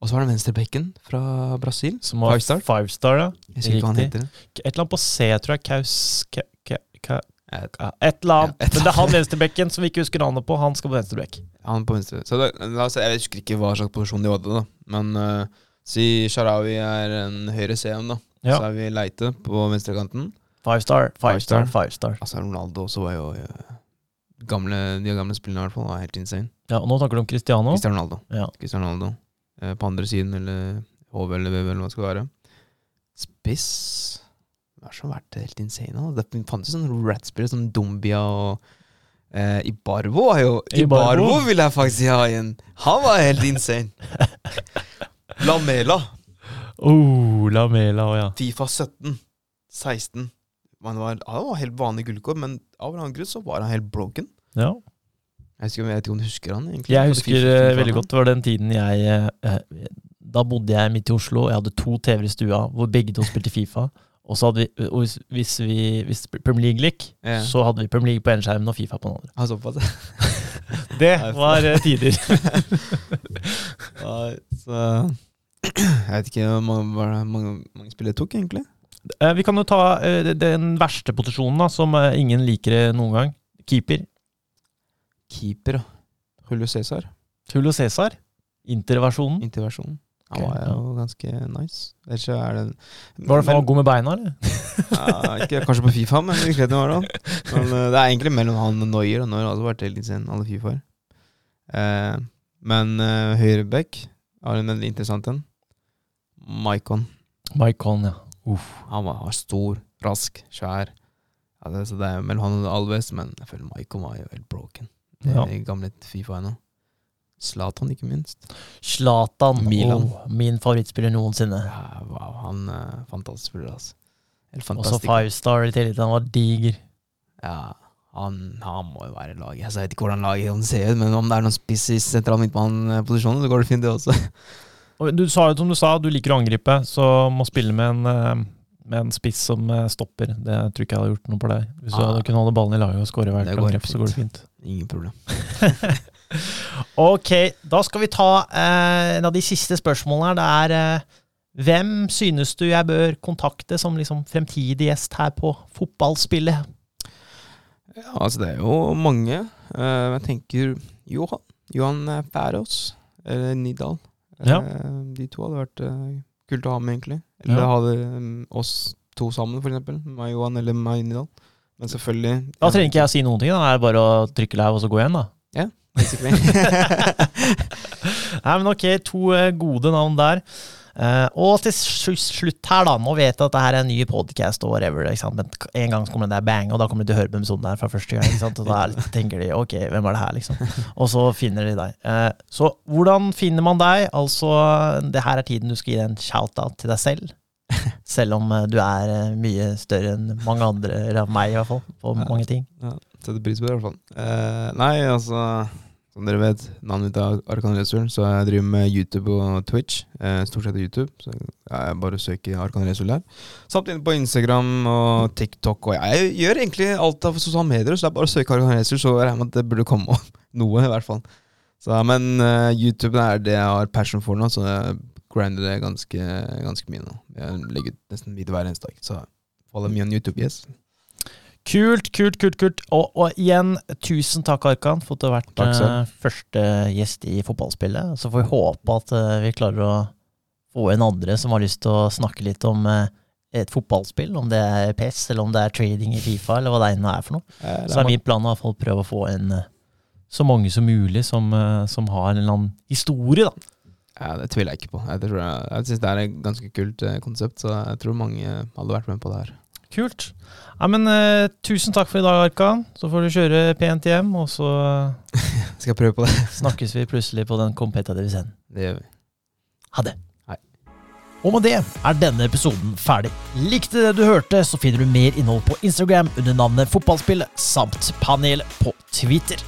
Og 0.01 0.09
så 0.09 0.15
var 0.17 0.23
det 0.25 0.33
venstrebekken 0.33 0.87
fra 1.07 1.19
Brasil. 1.61 1.99
Som 2.03 2.19
var 2.25 2.33
Five 2.33 2.41
star? 2.43 2.63
Five 2.65 2.89
star, 2.91 3.19
ja. 3.21 3.27
Jeg 3.47 3.55
husker 3.61 3.75
ikke 3.77 3.85
hva 3.85 3.91
han 3.93 4.01
heter. 4.01 4.23
Et 4.57 4.65
eller 4.65 4.81
annet 4.81 4.91
på 4.91 4.99
C, 4.99 5.27
tror 5.45 5.53
jeg. 5.53 5.61
Kaus... 5.69 5.93
Ka, 6.33 6.41
ka, 6.67 6.79
ka, 7.05 7.19
ja, 7.53 7.91
et 8.01 8.17
eller 8.25 8.33
annet. 8.41 8.57
Ja, 8.59 8.65
et 8.67 8.73
Men 8.73 8.83
det 8.83 8.91
er 8.91 8.97
han 8.97 9.13
venstrebekken 9.13 9.71
som 9.71 9.85
vi 9.85 9.91
ikke 9.93 10.03
husker 10.03 10.19
navnet 10.25 10.45
på. 10.49 10.57
Han 10.59 10.75
skal 10.75 10.91
på 10.91 10.97
venstrebekk. 10.97 11.37
Han 11.69 11.85
på 11.87 11.95
venstre. 11.95 12.23
Så 12.27 12.41
la 12.41 12.87
oss, 12.89 12.97
jeg 12.99 13.19
husker 13.21 13.43
ikke 13.45 13.59
hva 13.61 13.71
slags 13.79 13.93
posisjon 13.95 14.25
de 14.25 14.33
hadde, 14.33 14.57
da. 14.57 14.65
Men 14.97 15.13
uh, 15.15 15.45
si 15.87 16.07
Sharawi 16.33 16.75
er 16.83 17.15
en 17.21 17.37
høyre 17.53 17.77
CM, 17.79 18.09
da. 18.11 18.17
Ja. 18.43 18.57
Så 18.57 18.65
er 18.67 18.75
vi 18.75 18.89
Leite 18.91 19.31
på 19.45 19.69
venstrekanten. 19.71 20.33
Five 20.65 20.81
star, 20.83 21.13
five, 21.15 21.37
Five 21.37 21.45
star, 21.45 21.63
star. 21.69 21.71
five 21.83 21.95
star. 21.95 22.17
Altså 22.19 22.41
Ronaldo 22.43 22.89
også 22.89 23.05
var 23.05 23.15
jo 23.21 23.29
eh, 23.39 23.71
gamle, 24.49 24.79
De 25.03 25.15
gamle 25.17 25.35
spillene 25.37 25.61
i 25.61 25.67
hvert 25.67 25.75
fall 25.75 25.89
var 25.89 26.01
helt 26.03 26.17
insane. 26.19 26.49
Ja, 26.71 26.79
og 26.79 26.89
nå 26.89 26.97
snakker 26.99 27.19
du 27.19 27.23
om 27.23 27.29
Cristiano. 27.29 27.75
Cristiano 27.75 27.97
Ronaldo. 27.97 28.19
Ja. 28.33 28.49
Cristiano 28.59 28.87
Ronaldo. 28.87 29.13
Eh, 29.61 29.75
på 29.79 29.89
andre 29.89 30.07
siden, 30.09 30.33
eller 30.39 30.81
HV 31.13 31.35
eller 31.37 31.53
VV, 31.53 31.65
eller 31.71 31.81
hva 31.83 31.89
det 31.89 31.95
skal 31.95 32.09
være. 32.09 32.27
Spiss 33.23 33.67
det 34.83 34.89
har 34.91 35.07
har 35.07 35.11
vært 35.15 35.37
helt 35.39 35.59
insane? 35.63 35.95
Da? 35.95 36.23
Det 36.27 36.43
fantes 36.49 36.73
sånne 36.73 36.91
rat-spillere 37.07 37.53
som 37.53 37.67
Dumbia 37.71 38.19
og 38.19 38.65
eh, 39.31 39.61
Ibarbo 39.69 40.25
er 40.33 40.41
jo 40.43 40.57
Ibarbo. 40.75 41.23
Ibarbo 41.23 41.37
vil 41.47 41.61
jeg 41.63 41.71
faktisk 41.71 42.09
ha 42.11 42.25
igjen! 42.27 42.49
Han 42.83 42.99
var 43.05 43.21
helt 43.23 43.45
insane! 43.47 43.93
Lamela. 45.47 46.01
Oh, 46.83 47.47
Lamela 47.47 48.09
ja. 48.19 48.27
Fifa 48.35 48.67
17. 48.67 49.15
16. 49.71 50.27
Han 50.83 50.99
var, 50.99 51.23
han 51.31 51.47
var 51.47 51.61
helt 51.61 51.79
vanlig 51.79 52.09
gullkår, 52.09 52.35
men 52.43 52.59
av 52.75 52.91
en 52.91 53.05
annen 53.05 53.15
grunn 53.15 53.29
så 53.29 53.39
var 53.45 53.63
han 53.63 53.71
helt 53.71 53.87
broken. 53.87 54.27
Ja. 54.55 54.71
Jeg, 55.63 55.69
husker, 55.69 55.83
jeg 55.85 55.95
vet 55.95 56.03
ikke 56.07 56.11
om 56.11 56.17
du 56.19 56.23
husker 56.27 56.53
han? 56.57 56.63
egentlig 56.73 56.91
Jeg 56.95 57.07
husker 57.13 57.45
eh, 57.47 57.75
veldig 57.77 57.93
godt 57.95 58.09
det 58.11 58.17
var 58.17 58.25
den 58.27 58.41
tiden 58.43 58.71
jeg 58.73 59.03
eh, 59.47 59.59
Da 60.33 60.41
bodde 60.43 60.73
jeg 60.73 60.91
midt 60.91 61.09
i 61.09 61.13
Oslo. 61.13 61.45
Jeg 61.47 61.55
hadde 61.61 61.71
to 61.77 61.97
TV-er 62.03 62.25
i 62.27 62.31
stua 62.33 62.63
hvor 62.73 62.89
begge 62.91 63.13
to 63.13 63.23
spilte 63.23 63.49
Fifa. 63.53 63.85
Og 64.23 64.37
så 64.39 64.49
hadde 64.49 64.63
vi, 64.63 64.87
hvis, 64.87 65.17
hvis, 65.35 65.53
vi, 65.61 65.77
hvis 66.07 66.21
Premier 66.45 66.63
League 66.71 66.79
gikk, 66.81 67.05
Ja. 67.23 67.41
så 67.43 67.63
hadde 67.67 67.83
vi 67.83 67.87
Premier 67.91 68.13
League 68.13 68.23
på 68.23 68.31
ene 68.33 68.41
skjermen 68.43 68.67
og 68.71 68.75
Fifa 68.75 68.97
på 68.97 69.11
den 69.11 69.17
andre. 69.19 69.31
Altså. 69.37 69.59
Det 70.99 71.11
Nei, 71.19 71.31
var 71.37 71.65
eh, 71.67 71.79
tider. 71.83 72.15
ja, 74.03 74.15
så 74.63 74.79
Jeg 75.63 76.15
vet 76.15 76.29
ikke 76.31 76.47
hvor 76.47 76.61
mange, 76.61 77.11
det- 77.19 77.27
mange, 77.27 77.51
mange 77.75 77.91
spillere 77.91 78.13
tok, 78.19 78.35
egentlig. 78.35 78.63
Vi 79.35 79.43
kan 79.43 79.55
jo 79.59 79.63
ta 79.67 79.99
den 80.33 80.77
verste 80.79 81.13
posisjonen, 81.13 81.59
da, 81.59 81.67
som 81.67 81.95
ingen 82.15 82.45
liker 82.47 82.93
noen 82.95 83.13
gang. 83.13 83.33
Keeper. 83.67 84.05
Keeper. 85.33 85.81
Julio 86.49 86.67
Cæsar. 86.69 87.07
Julio 87.53 87.73
Cæsar. 87.75 88.15
Interversjonen. 88.69 89.41
Interversjonen. 89.43 89.99
Han 90.33 90.45
var 90.47 90.61
jo 90.65 90.93
ganske 90.97 91.31
nice. 91.53 91.93
Ellers 92.07 92.27
er 92.31 92.55
det 92.57 92.63
Var 93.27 93.41
det 93.41 93.45
for 93.45 93.53
Men- 93.53 93.65
gå 93.69 93.75
med 93.75 93.85
beina, 93.85 94.13
eller? 94.13 94.33
ja, 94.91 95.35
Ikke 95.43 95.61
kanskje 95.65 95.85
på 95.85 95.93
Fifa, 95.93 96.21
men 96.21 96.35
i 96.35 96.47
virkeligheten 96.47 96.79
var 96.79 96.87
det 96.89 96.95
han. 96.95 97.07
Men 97.53 97.65
eh, 97.67 97.89
det 97.93 97.99
er 97.99 98.07
egentlig 98.07 98.31
mellom 98.33 98.55
han 98.57 98.81
og 98.81 98.87
Noyer, 98.89 99.21
og 99.21 99.29
Noyer 99.29 99.45
har 99.45 99.53
også 99.53 99.67
vært 99.67 99.83
helt 99.85 99.99
insane, 100.01 100.29
alle 100.33 100.47
Fifaer. 100.47 100.79
Eh, 101.73 102.17
men 102.63 102.95
uh, 102.99 103.35
høyreback 103.37 104.05
har 104.43 104.55
en 104.61 104.71
veldig 104.71 104.87
interessant 104.93 105.27
en. 105.27 105.43
Maikon. 106.63 107.05
Maikon, 107.59 108.07
ja. 108.07 108.15
ja. 108.47 108.57
Han 108.89 109.05
var, 109.05 109.19
var 109.27 109.35
stor, 109.35 109.81
rask, 110.03 110.41
svær. 110.49 110.89
Ja, 111.63 111.71
det, 111.71 111.85
så 111.89 111.99
det 111.99 112.07
er 112.09 112.23
mellom 112.25 112.43
han 112.47 112.65
og 112.65 112.71
Alves, 112.73 113.11
men 113.15 113.33
jeg 113.39 113.51
føler 113.51 113.69
Maikon 113.75 114.03
var 114.07 114.17
jo 114.17 114.29
helt 114.31 114.47
broken. 114.51 114.89
Det 115.23 115.33
Ja. 115.35 115.43
er 115.45 115.63
gamle 115.65 115.91
Fifa 116.03 116.37
ennå. 116.41 116.55
Zlatan, 117.43 117.89
ikke 117.91 118.07
minst. 118.07 118.37
Zlatan. 118.81 119.63
Milan. 119.67 120.03
Oh, 120.07 120.27
min 120.31 120.59
favorittspiller 120.63 121.11
noensinne. 121.11 121.59
Ja, 121.65 122.01
wow, 122.07 122.33
han 122.45 122.69
er 122.69 123.05
fantastisk 123.11 123.51
spiller, 123.51 123.73
altså. 123.73 123.93
Også 124.77 124.99
five 125.01 125.31
star 125.33 125.63
i 125.65 125.71
tillegg 125.73 125.95
til 125.97 126.03
han 126.05 126.13
var 126.13 126.27
diger. 126.31 126.75
Ja, 127.43 127.73
han, 128.15 128.59
han 128.61 128.85
må 128.93 129.07
jo 129.07 129.13
være 129.15 129.33
i 129.33 129.39
laget. 129.39 129.65
Altså, 129.65 129.79
jeg 129.81 129.89
vet 129.89 129.95
ikke 129.97 130.05
hvordan 130.05 130.21
laget 130.21 130.51
han 130.53 130.63
ser 130.63 130.91
ut, 130.91 130.97
men 131.01 131.13
om 131.17 131.27
det 131.27 131.37
er 131.39 131.41
noen 131.47 131.55
spiss 131.55 131.87
i 131.89 131.97
sentral 131.99 132.39
midtbaneposisjon, 132.39 133.41
så 133.41 133.49
går 133.51 133.63
det 133.63 133.67
fint, 133.67 133.81
det 133.83 133.91
også. 133.91 134.13
Du 135.17 135.25
sa 135.27 135.49
jo 135.49 135.57
som 135.57 135.67
du 135.67 135.75
sa, 135.75 135.97
du 135.99 136.05
liker 136.13 136.31
å 136.31 136.37
angripe, 136.39 136.77
så 136.87 137.27
må 137.33 137.43
spille 137.49 137.73
med 137.75 137.89
en, 137.89 138.05
eh, 138.07 138.43
med 138.87 138.99
en 139.01 139.11
spiss 139.11 139.41
som 139.49 139.65
eh, 139.73 139.87
stopper. 139.91 140.27
Det 140.37 140.59
tror 140.77 140.85
ikke 140.85 140.95
jeg 140.95 141.01
hadde 141.01 141.11
gjort 141.17 141.27
noe 141.33 141.41
på 141.41 141.49
deg. 141.51 141.65
Hvis 141.81 141.91
du 141.91 141.99
Ah. 141.99 142.05
hadde 142.13 142.23
kunnet 142.23 142.39
holde 142.39 142.53
ballen 142.55 142.77
i 142.77 142.79
laget 142.79 143.01
og 143.01 143.09
skåre 143.09 143.33
hvert 143.33 143.49
angrep, 143.51 143.83
så 143.89 143.97
går 143.99 144.07
det 144.07 144.15
fint. 144.15 144.39
Ingen 144.63 144.87
problem. 144.87 145.13
Ok, 146.97 147.29
da 147.69 147.81
skal 147.85 148.01
vi 148.01 148.09
ta 148.09 148.29
eh, 148.49 149.17
en 149.19 149.27
av 149.27 149.33
de 149.35 149.41
siste 149.45 149.77
spørsmålene 149.77 150.31
her. 150.33 150.71
Det 150.71 150.77
er 150.79 150.95
eh, 150.97 151.19
hvem 151.65 151.91
synes 152.09 152.55
du 152.57 152.65
jeg 152.65 152.87
bør 152.89 153.13
kontakte 153.21 153.77
som 153.77 153.97
liksom 153.97 154.23
fremtidig 154.29 154.87
gjest 154.87 155.13
her 155.19 155.33
på 155.37 155.51
Fotballspillet? 155.77 156.65
Ja, 157.93 158.07
altså, 158.17 158.41
det 158.41 158.47
er 158.49 158.63
jo 158.63 158.93
mange. 158.97 159.43
Uh, 159.75 160.15
jeg 160.15 160.23
tenker 160.25 160.73
Johan. 161.05 161.43
Johan 161.75 162.07
eh, 162.09 162.23
Færås. 162.33 162.95
Eller 163.25 163.53
Nidal. 163.53 163.99
Ja. 164.41 164.63
Uh, 164.65 165.13
de 165.13 165.27
to 165.29 165.45
hadde 165.45 165.61
vært 165.61 165.83
uh, 165.85 166.09
kult 166.49 166.65
å 166.65 166.73
ha 166.73 166.81
med, 166.81 166.97
egentlig. 166.97 167.19
Eller 167.45 167.61
Ja. 167.61 167.69
ha 167.69 167.93
um, 168.17 168.47
oss 168.49 168.95
to 169.13 169.29
sammen, 169.29 169.61
eksempel. 169.61 170.01
Meg 170.09 170.33
Johan 170.33 170.57
eller 170.57 170.73
meg 170.73 171.05
Nidal. 171.05 171.29
Men 171.83 171.91
selvfølgelig 171.91 172.35
Da 172.55 172.69
trenger 172.71 172.87
ikke 172.87 173.01
jeg 173.01 173.09
å 173.09 173.11
si 173.11 173.23
noen 173.27 173.41
ting, 173.41 173.51
da 173.51 173.63
er 173.67 173.75
det 173.75 173.83
bare 173.83 174.03
å 174.03 174.11
trykke 174.31 174.59
live 174.61 174.77
og 174.77 174.83
så 174.83 174.89
gå 174.91 175.01
igjen, 175.01 175.17
da. 175.19 175.25
Ja, 175.59 175.65
basically. 175.99 176.31
Nei, 178.45 178.55
men 178.55 178.69
ok, 178.71 178.85
to 179.03 179.33
eh, 179.35 179.49
gode 179.59 179.91
navn 179.91 180.15
der. 180.15 180.39
Eh, 180.93 181.25
og 181.41 181.57
til 181.65 181.73
slutt 181.75 182.69
her, 182.71 182.87
da. 182.87 182.95
Nå 183.01 183.17
vet 183.17 183.33
jeg 183.33 183.43
at 183.43 183.57
det 183.57 183.65
her 183.65 183.75
er 183.75 183.81
en 183.81 183.91
ny 183.91 183.99
podcast 184.07 184.63
og 184.63 184.75
whatever, 184.77 185.09
men 185.35 185.51
en 185.83 185.95
gang 185.97 186.07
så 186.07 186.15
kommer 186.15 186.31
det 186.31 186.37
der 186.37 186.47
bang, 186.47 186.71
og 186.71 186.79
da 186.79 186.87
kommer 186.87 187.03
de 187.03 187.11
til 187.11 187.17
å 187.17 187.21
høre 187.23 187.33
på 187.35 187.41
episoden 187.41 187.67
der 187.67 187.83
fra 187.83 187.91
første 187.91 188.19
gang. 188.19 188.39
Og 188.47 188.63
da 188.63 188.79
er 188.85 189.11
tenker 189.19 189.43
de 189.43 189.51
ok, 189.57 189.77
hvem 189.91 190.07
er 190.07 190.15
det 190.15 190.23
her, 190.23 190.33
liksom? 190.39 190.63
Og 190.95 191.11
så 191.11 191.27
finner 191.35 191.67
de 191.67 191.75
deg. 191.83 191.99
Eh, 191.99 192.31
så 192.47 192.71
hvordan 192.87 193.33
finner 193.35 193.67
man 193.67 193.81
deg? 193.81 194.07
Altså, 194.15 194.55
det 195.11 195.27
her 195.27 195.43
er 195.43 195.51
tiden 195.51 195.73
du 195.73 195.75
skal 195.79 195.97
gi 195.97 196.03
en 196.07 196.19
shout-out 196.31 196.79
til 196.79 196.95
deg 196.95 197.01
selv. 197.09 197.33
Selv 198.15 198.35
om 198.37 198.51
eh, 198.55 198.65
du 198.71 198.77
er 198.83 199.13
eh, 199.13 199.35
mye 199.39 199.71
større 199.81 200.15
enn 200.17 200.33
mange 200.45 200.65
andre, 200.67 200.99
eller 201.11 201.29
meg 201.31 201.53
i 201.53 201.57
hvert 201.59 201.69
fall, 201.71 201.81
på 202.03 202.13
Ja. 202.17 202.27
mange 202.29 202.45
ting. 202.49 202.65
Setter 203.23 203.39
pris 203.43 203.61
på 203.61 203.67
det, 203.69 203.73
i 203.73 203.79
hvert 203.79 203.87
fall. 203.87 203.97
Eh, 204.19 204.69
nei, 204.77 204.93
altså 205.07 205.39
Som 206.13 206.27
dere 206.29 206.37
vet, 206.37 206.61
navnet 206.85 207.07
mitt 207.09 207.15
er 207.17 207.39
Arkan 207.49 207.73
Resul, 207.73 208.03
så 208.13 208.21
jeg 208.27 208.45
driver 208.51 208.65
med 208.69 208.91
YouTube 208.93 209.31
og 209.33 209.63
Twitch. 209.65 210.03
Eh, 210.21 210.43
stort 210.45 210.67
sett 210.67 210.75
YouTube. 210.77 211.09
Så 211.23 211.31
jeg 211.33 211.95
bare 212.03 212.19
søker 212.21 212.59
Arkan 212.61 212.85
Resul 212.85 213.09
der. 213.09 213.23
Samtidig 213.71 214.03
på 214.05 214.13
Instagram 214.19 214.69
og 214.91 215.33
TikTok. 215.39 215.87
Og 215.89 215.95
jeg 215.97 216.27
gjør 216.37 216.59
egentlig 216.61 216.91
alt 217.01 217.25
av 217.25 217.39
sosiale 217.41 217.65
medier, 217.65 217.97
så 217.97 218.05
det 218.05 218.11
er 218.11 218.17
bare 218.19 218.29
å 218.29 218.33
søke 218.35 218.53
Arkan 218.53 218.75
Resul, 218.77 219.01
så 219.01 219.15
regner 219.15 219.31
jeg 219.33 219.39
med 219.41 219.47
at 219.49 219.57
det 219.57 219.65
burde 219.71 219.87
komme 219.89 220.19
noe, 220.61 220.83
i 220.85 220.91
hvert 220.93 221.07
fall. 221.07 221.23
Så, 221.81 221.97
men 222.05 222.29
eh, 222.45 222.69
YouTube 222.77 223.17
er 223.17 223.41
det 223.41 223.57
jeg 223.57 223.65
har 223.73 223.89
passion 223.97 224.21
for 224.21 224.37
nå, 224.37 224.51
så 224.53 224.61
jeg 224.69 224.99
grinder 225.33 225.65
det 225.65 225.81
ganske, 225.83 226.29
ganske 226.63 226.93
mye 226.93 227.03
nå. 227.03 227.17
Jeg 227.39 227.59
legger 227.73 227.95
ut 227.95 228.13
nesten 228.13 228.37
video 228.37 228.55
hver 228.55 228.69
eneste 228.69 228.89
dag, 228.89 228.97
så 229.03 229.19
follow 229.73 229.91
me 229.91 230.03
on 230.05 230.13
YouTube, 230.13 230.37
yes. 230.41 230.63
Kult, 231.63 232.09
kult, 232.11 232.37
kult. 232.41 232.57
kult. 232.59 232.81
Og, 232.91 233.11
og 233.15 233.37
igjen, 233.39 233.77
tusen 234.03 234.43
takk, 234.43 234.65
Arkan, 234.73 235.01
for 235.03 235.15
at 235.15 235.21
du 235.23 235.29
har 235.29 235.37
vært 235.37 235.53
Takk 235.55 235.79
eh, 235.79 236.11
første 236.25 236.63
gjest 236.91 237.27
i 237.29 237.37
fotballspillet. 237.45 238.17
Så 238.19 238.31
får 238.31 238.43
vi 238.43 238.51
håpe 238.51 238.97
at 238.99 239.13
eh, 239.15 239.35
vi 239.45 239.53
klarer 239.55 239.85
å 239.87 239.93
få 240.75 240.89
inn 240.91 241.05
andre 241.05 241.37
som 241.39 241.53
har 241.55 241.63
lyst 241.63 241.83
til 241.85 241.93
å 241.93 242.09
snakke 242.11 242.43
litt 242.43 242.67
om 242.67 242.83
eh, 242.89 243.05
et 243.55 243.71
fotballspill. 243.71 244.35
Om 244.41 244.51
det 244.51 244.59
er 244.59 244.95
PES, 244.99 245.29
eller 245.31 245.47
om 245.47 245.53
det 245.55 245.63
er 245.63 245.75
trading 245.79 246.17
i 246.17 246.23
Fifa, 246.23 246.59
eller 246.59 246.73
hva 246.73 246.83
det 246.83 246.97
ene 246.97 247.15
er 247.15 247.23
for 247.23 247.39
noe. 247.39 247.59
Eh, 247.61 247.85
Så 247.93 248.01
er 248.01 248.11
min 248.11 248.23
plan 248.25 248.49
å 248.51 248.57
prøve 248.59 249.05
å 249.05 249.07
få 249.07 249.27
inn 249.31 249.55
så 250.33 250.43
mange 250.49 250.71
som 250.73 250.83
mulig 250.89 251.21
som, 251.27 251.51
som 251.87 252.07
har 252.09 252.31
en 252.31 252.39
eller 252.41 252.55
annen 252.57 252.71
historie, 252.89 253.45
da. 253.45 253.72
Ja, 254.19 254.35
det 254.37 254.51
tviler 254.53 254.73
jeg 254.73 254.83
ikke 254.83 254.93
på. 254.93 255.01
Jeg, 255.09 255.21
tror 255.23 255.39
jeg, 255.41 255.67
jeg 255.71 255.89
syns 255.89 256.01
det 256.03 256.09
er 256.09 256.21
et 256.21 256.39
ganske 256.45 256.69
kult 256.77 257.03
eh, 257.07 257.19
konsept, 257.23 257.63
så 257.63 257.73
jeg 257.73 258.01
tror 258.03 258.17
mange 258.17 258.45
hadde 258.45 258.93
vært 258.93 259.09
med 259.09 259.21
på 259.23 259.31
det 259.33 259.39
her. 259.41 259.53
Kult. 259.93 260.27
Ja, 260.79 260.89
men 260.89 261.07
eh, 261.09 261.47
tusen 261.65 261.93
takk 261.93 262.09
for 262.09 262.21
i 262.21 262.25
dag, 262.25 262.43
Arkan. 262.47 262.83
Så 262.97 263.09
får 263.09 263.25
du 263.25 263.33
kjøre 263.33 263.63
pent 263.79 264.05
hjem, 264.09 264.29
og 264.37 264.49
så 264.49 264.69
Skal 265.81 265.97
prøve 265.97 266.17
på 266.17 266.27
det? 266.27 266.33
snakkes 266.61 266.95
vi 266.97 267.07
plutselig 267.09 267.47
på 267.49 267.57
den 267.61 267.73
kompetitive 267.77 268.29
scenen. 268.29 268.53
Det 268.73 268.87
gjør 268.87 269.01
vi. 269.01 269.09
Ha 269.97 270.05
det. 270.05 270.15
Hei. 270.49 270.57
Og 271.43 271.57
med 271.57 271.65
det 271.65 271.75
er 271.81 272.19
denne 272.21 272.49
episoden 272.49 272.93
ferdig. 272.97 273.33
Likte 273.69 274.07
det 274.07 274.15
du 274.17 274.25
hørte, 274.25 274.63
så 274.65 274.79
finner 274.81 275.03
du 275.03 275.09
mer 275.09 275.37
innhold 275.37 275.65
på 275.67 275.77
Instagram 275.81 276.29
under 276.37 276.57
navnet 276.57 276.89
Fotballspillet, 276.93 277.49
samt 277.59 278.13
panelet 278.21 278.77
på 278.81 278.93
Twitter. 279.13 279.61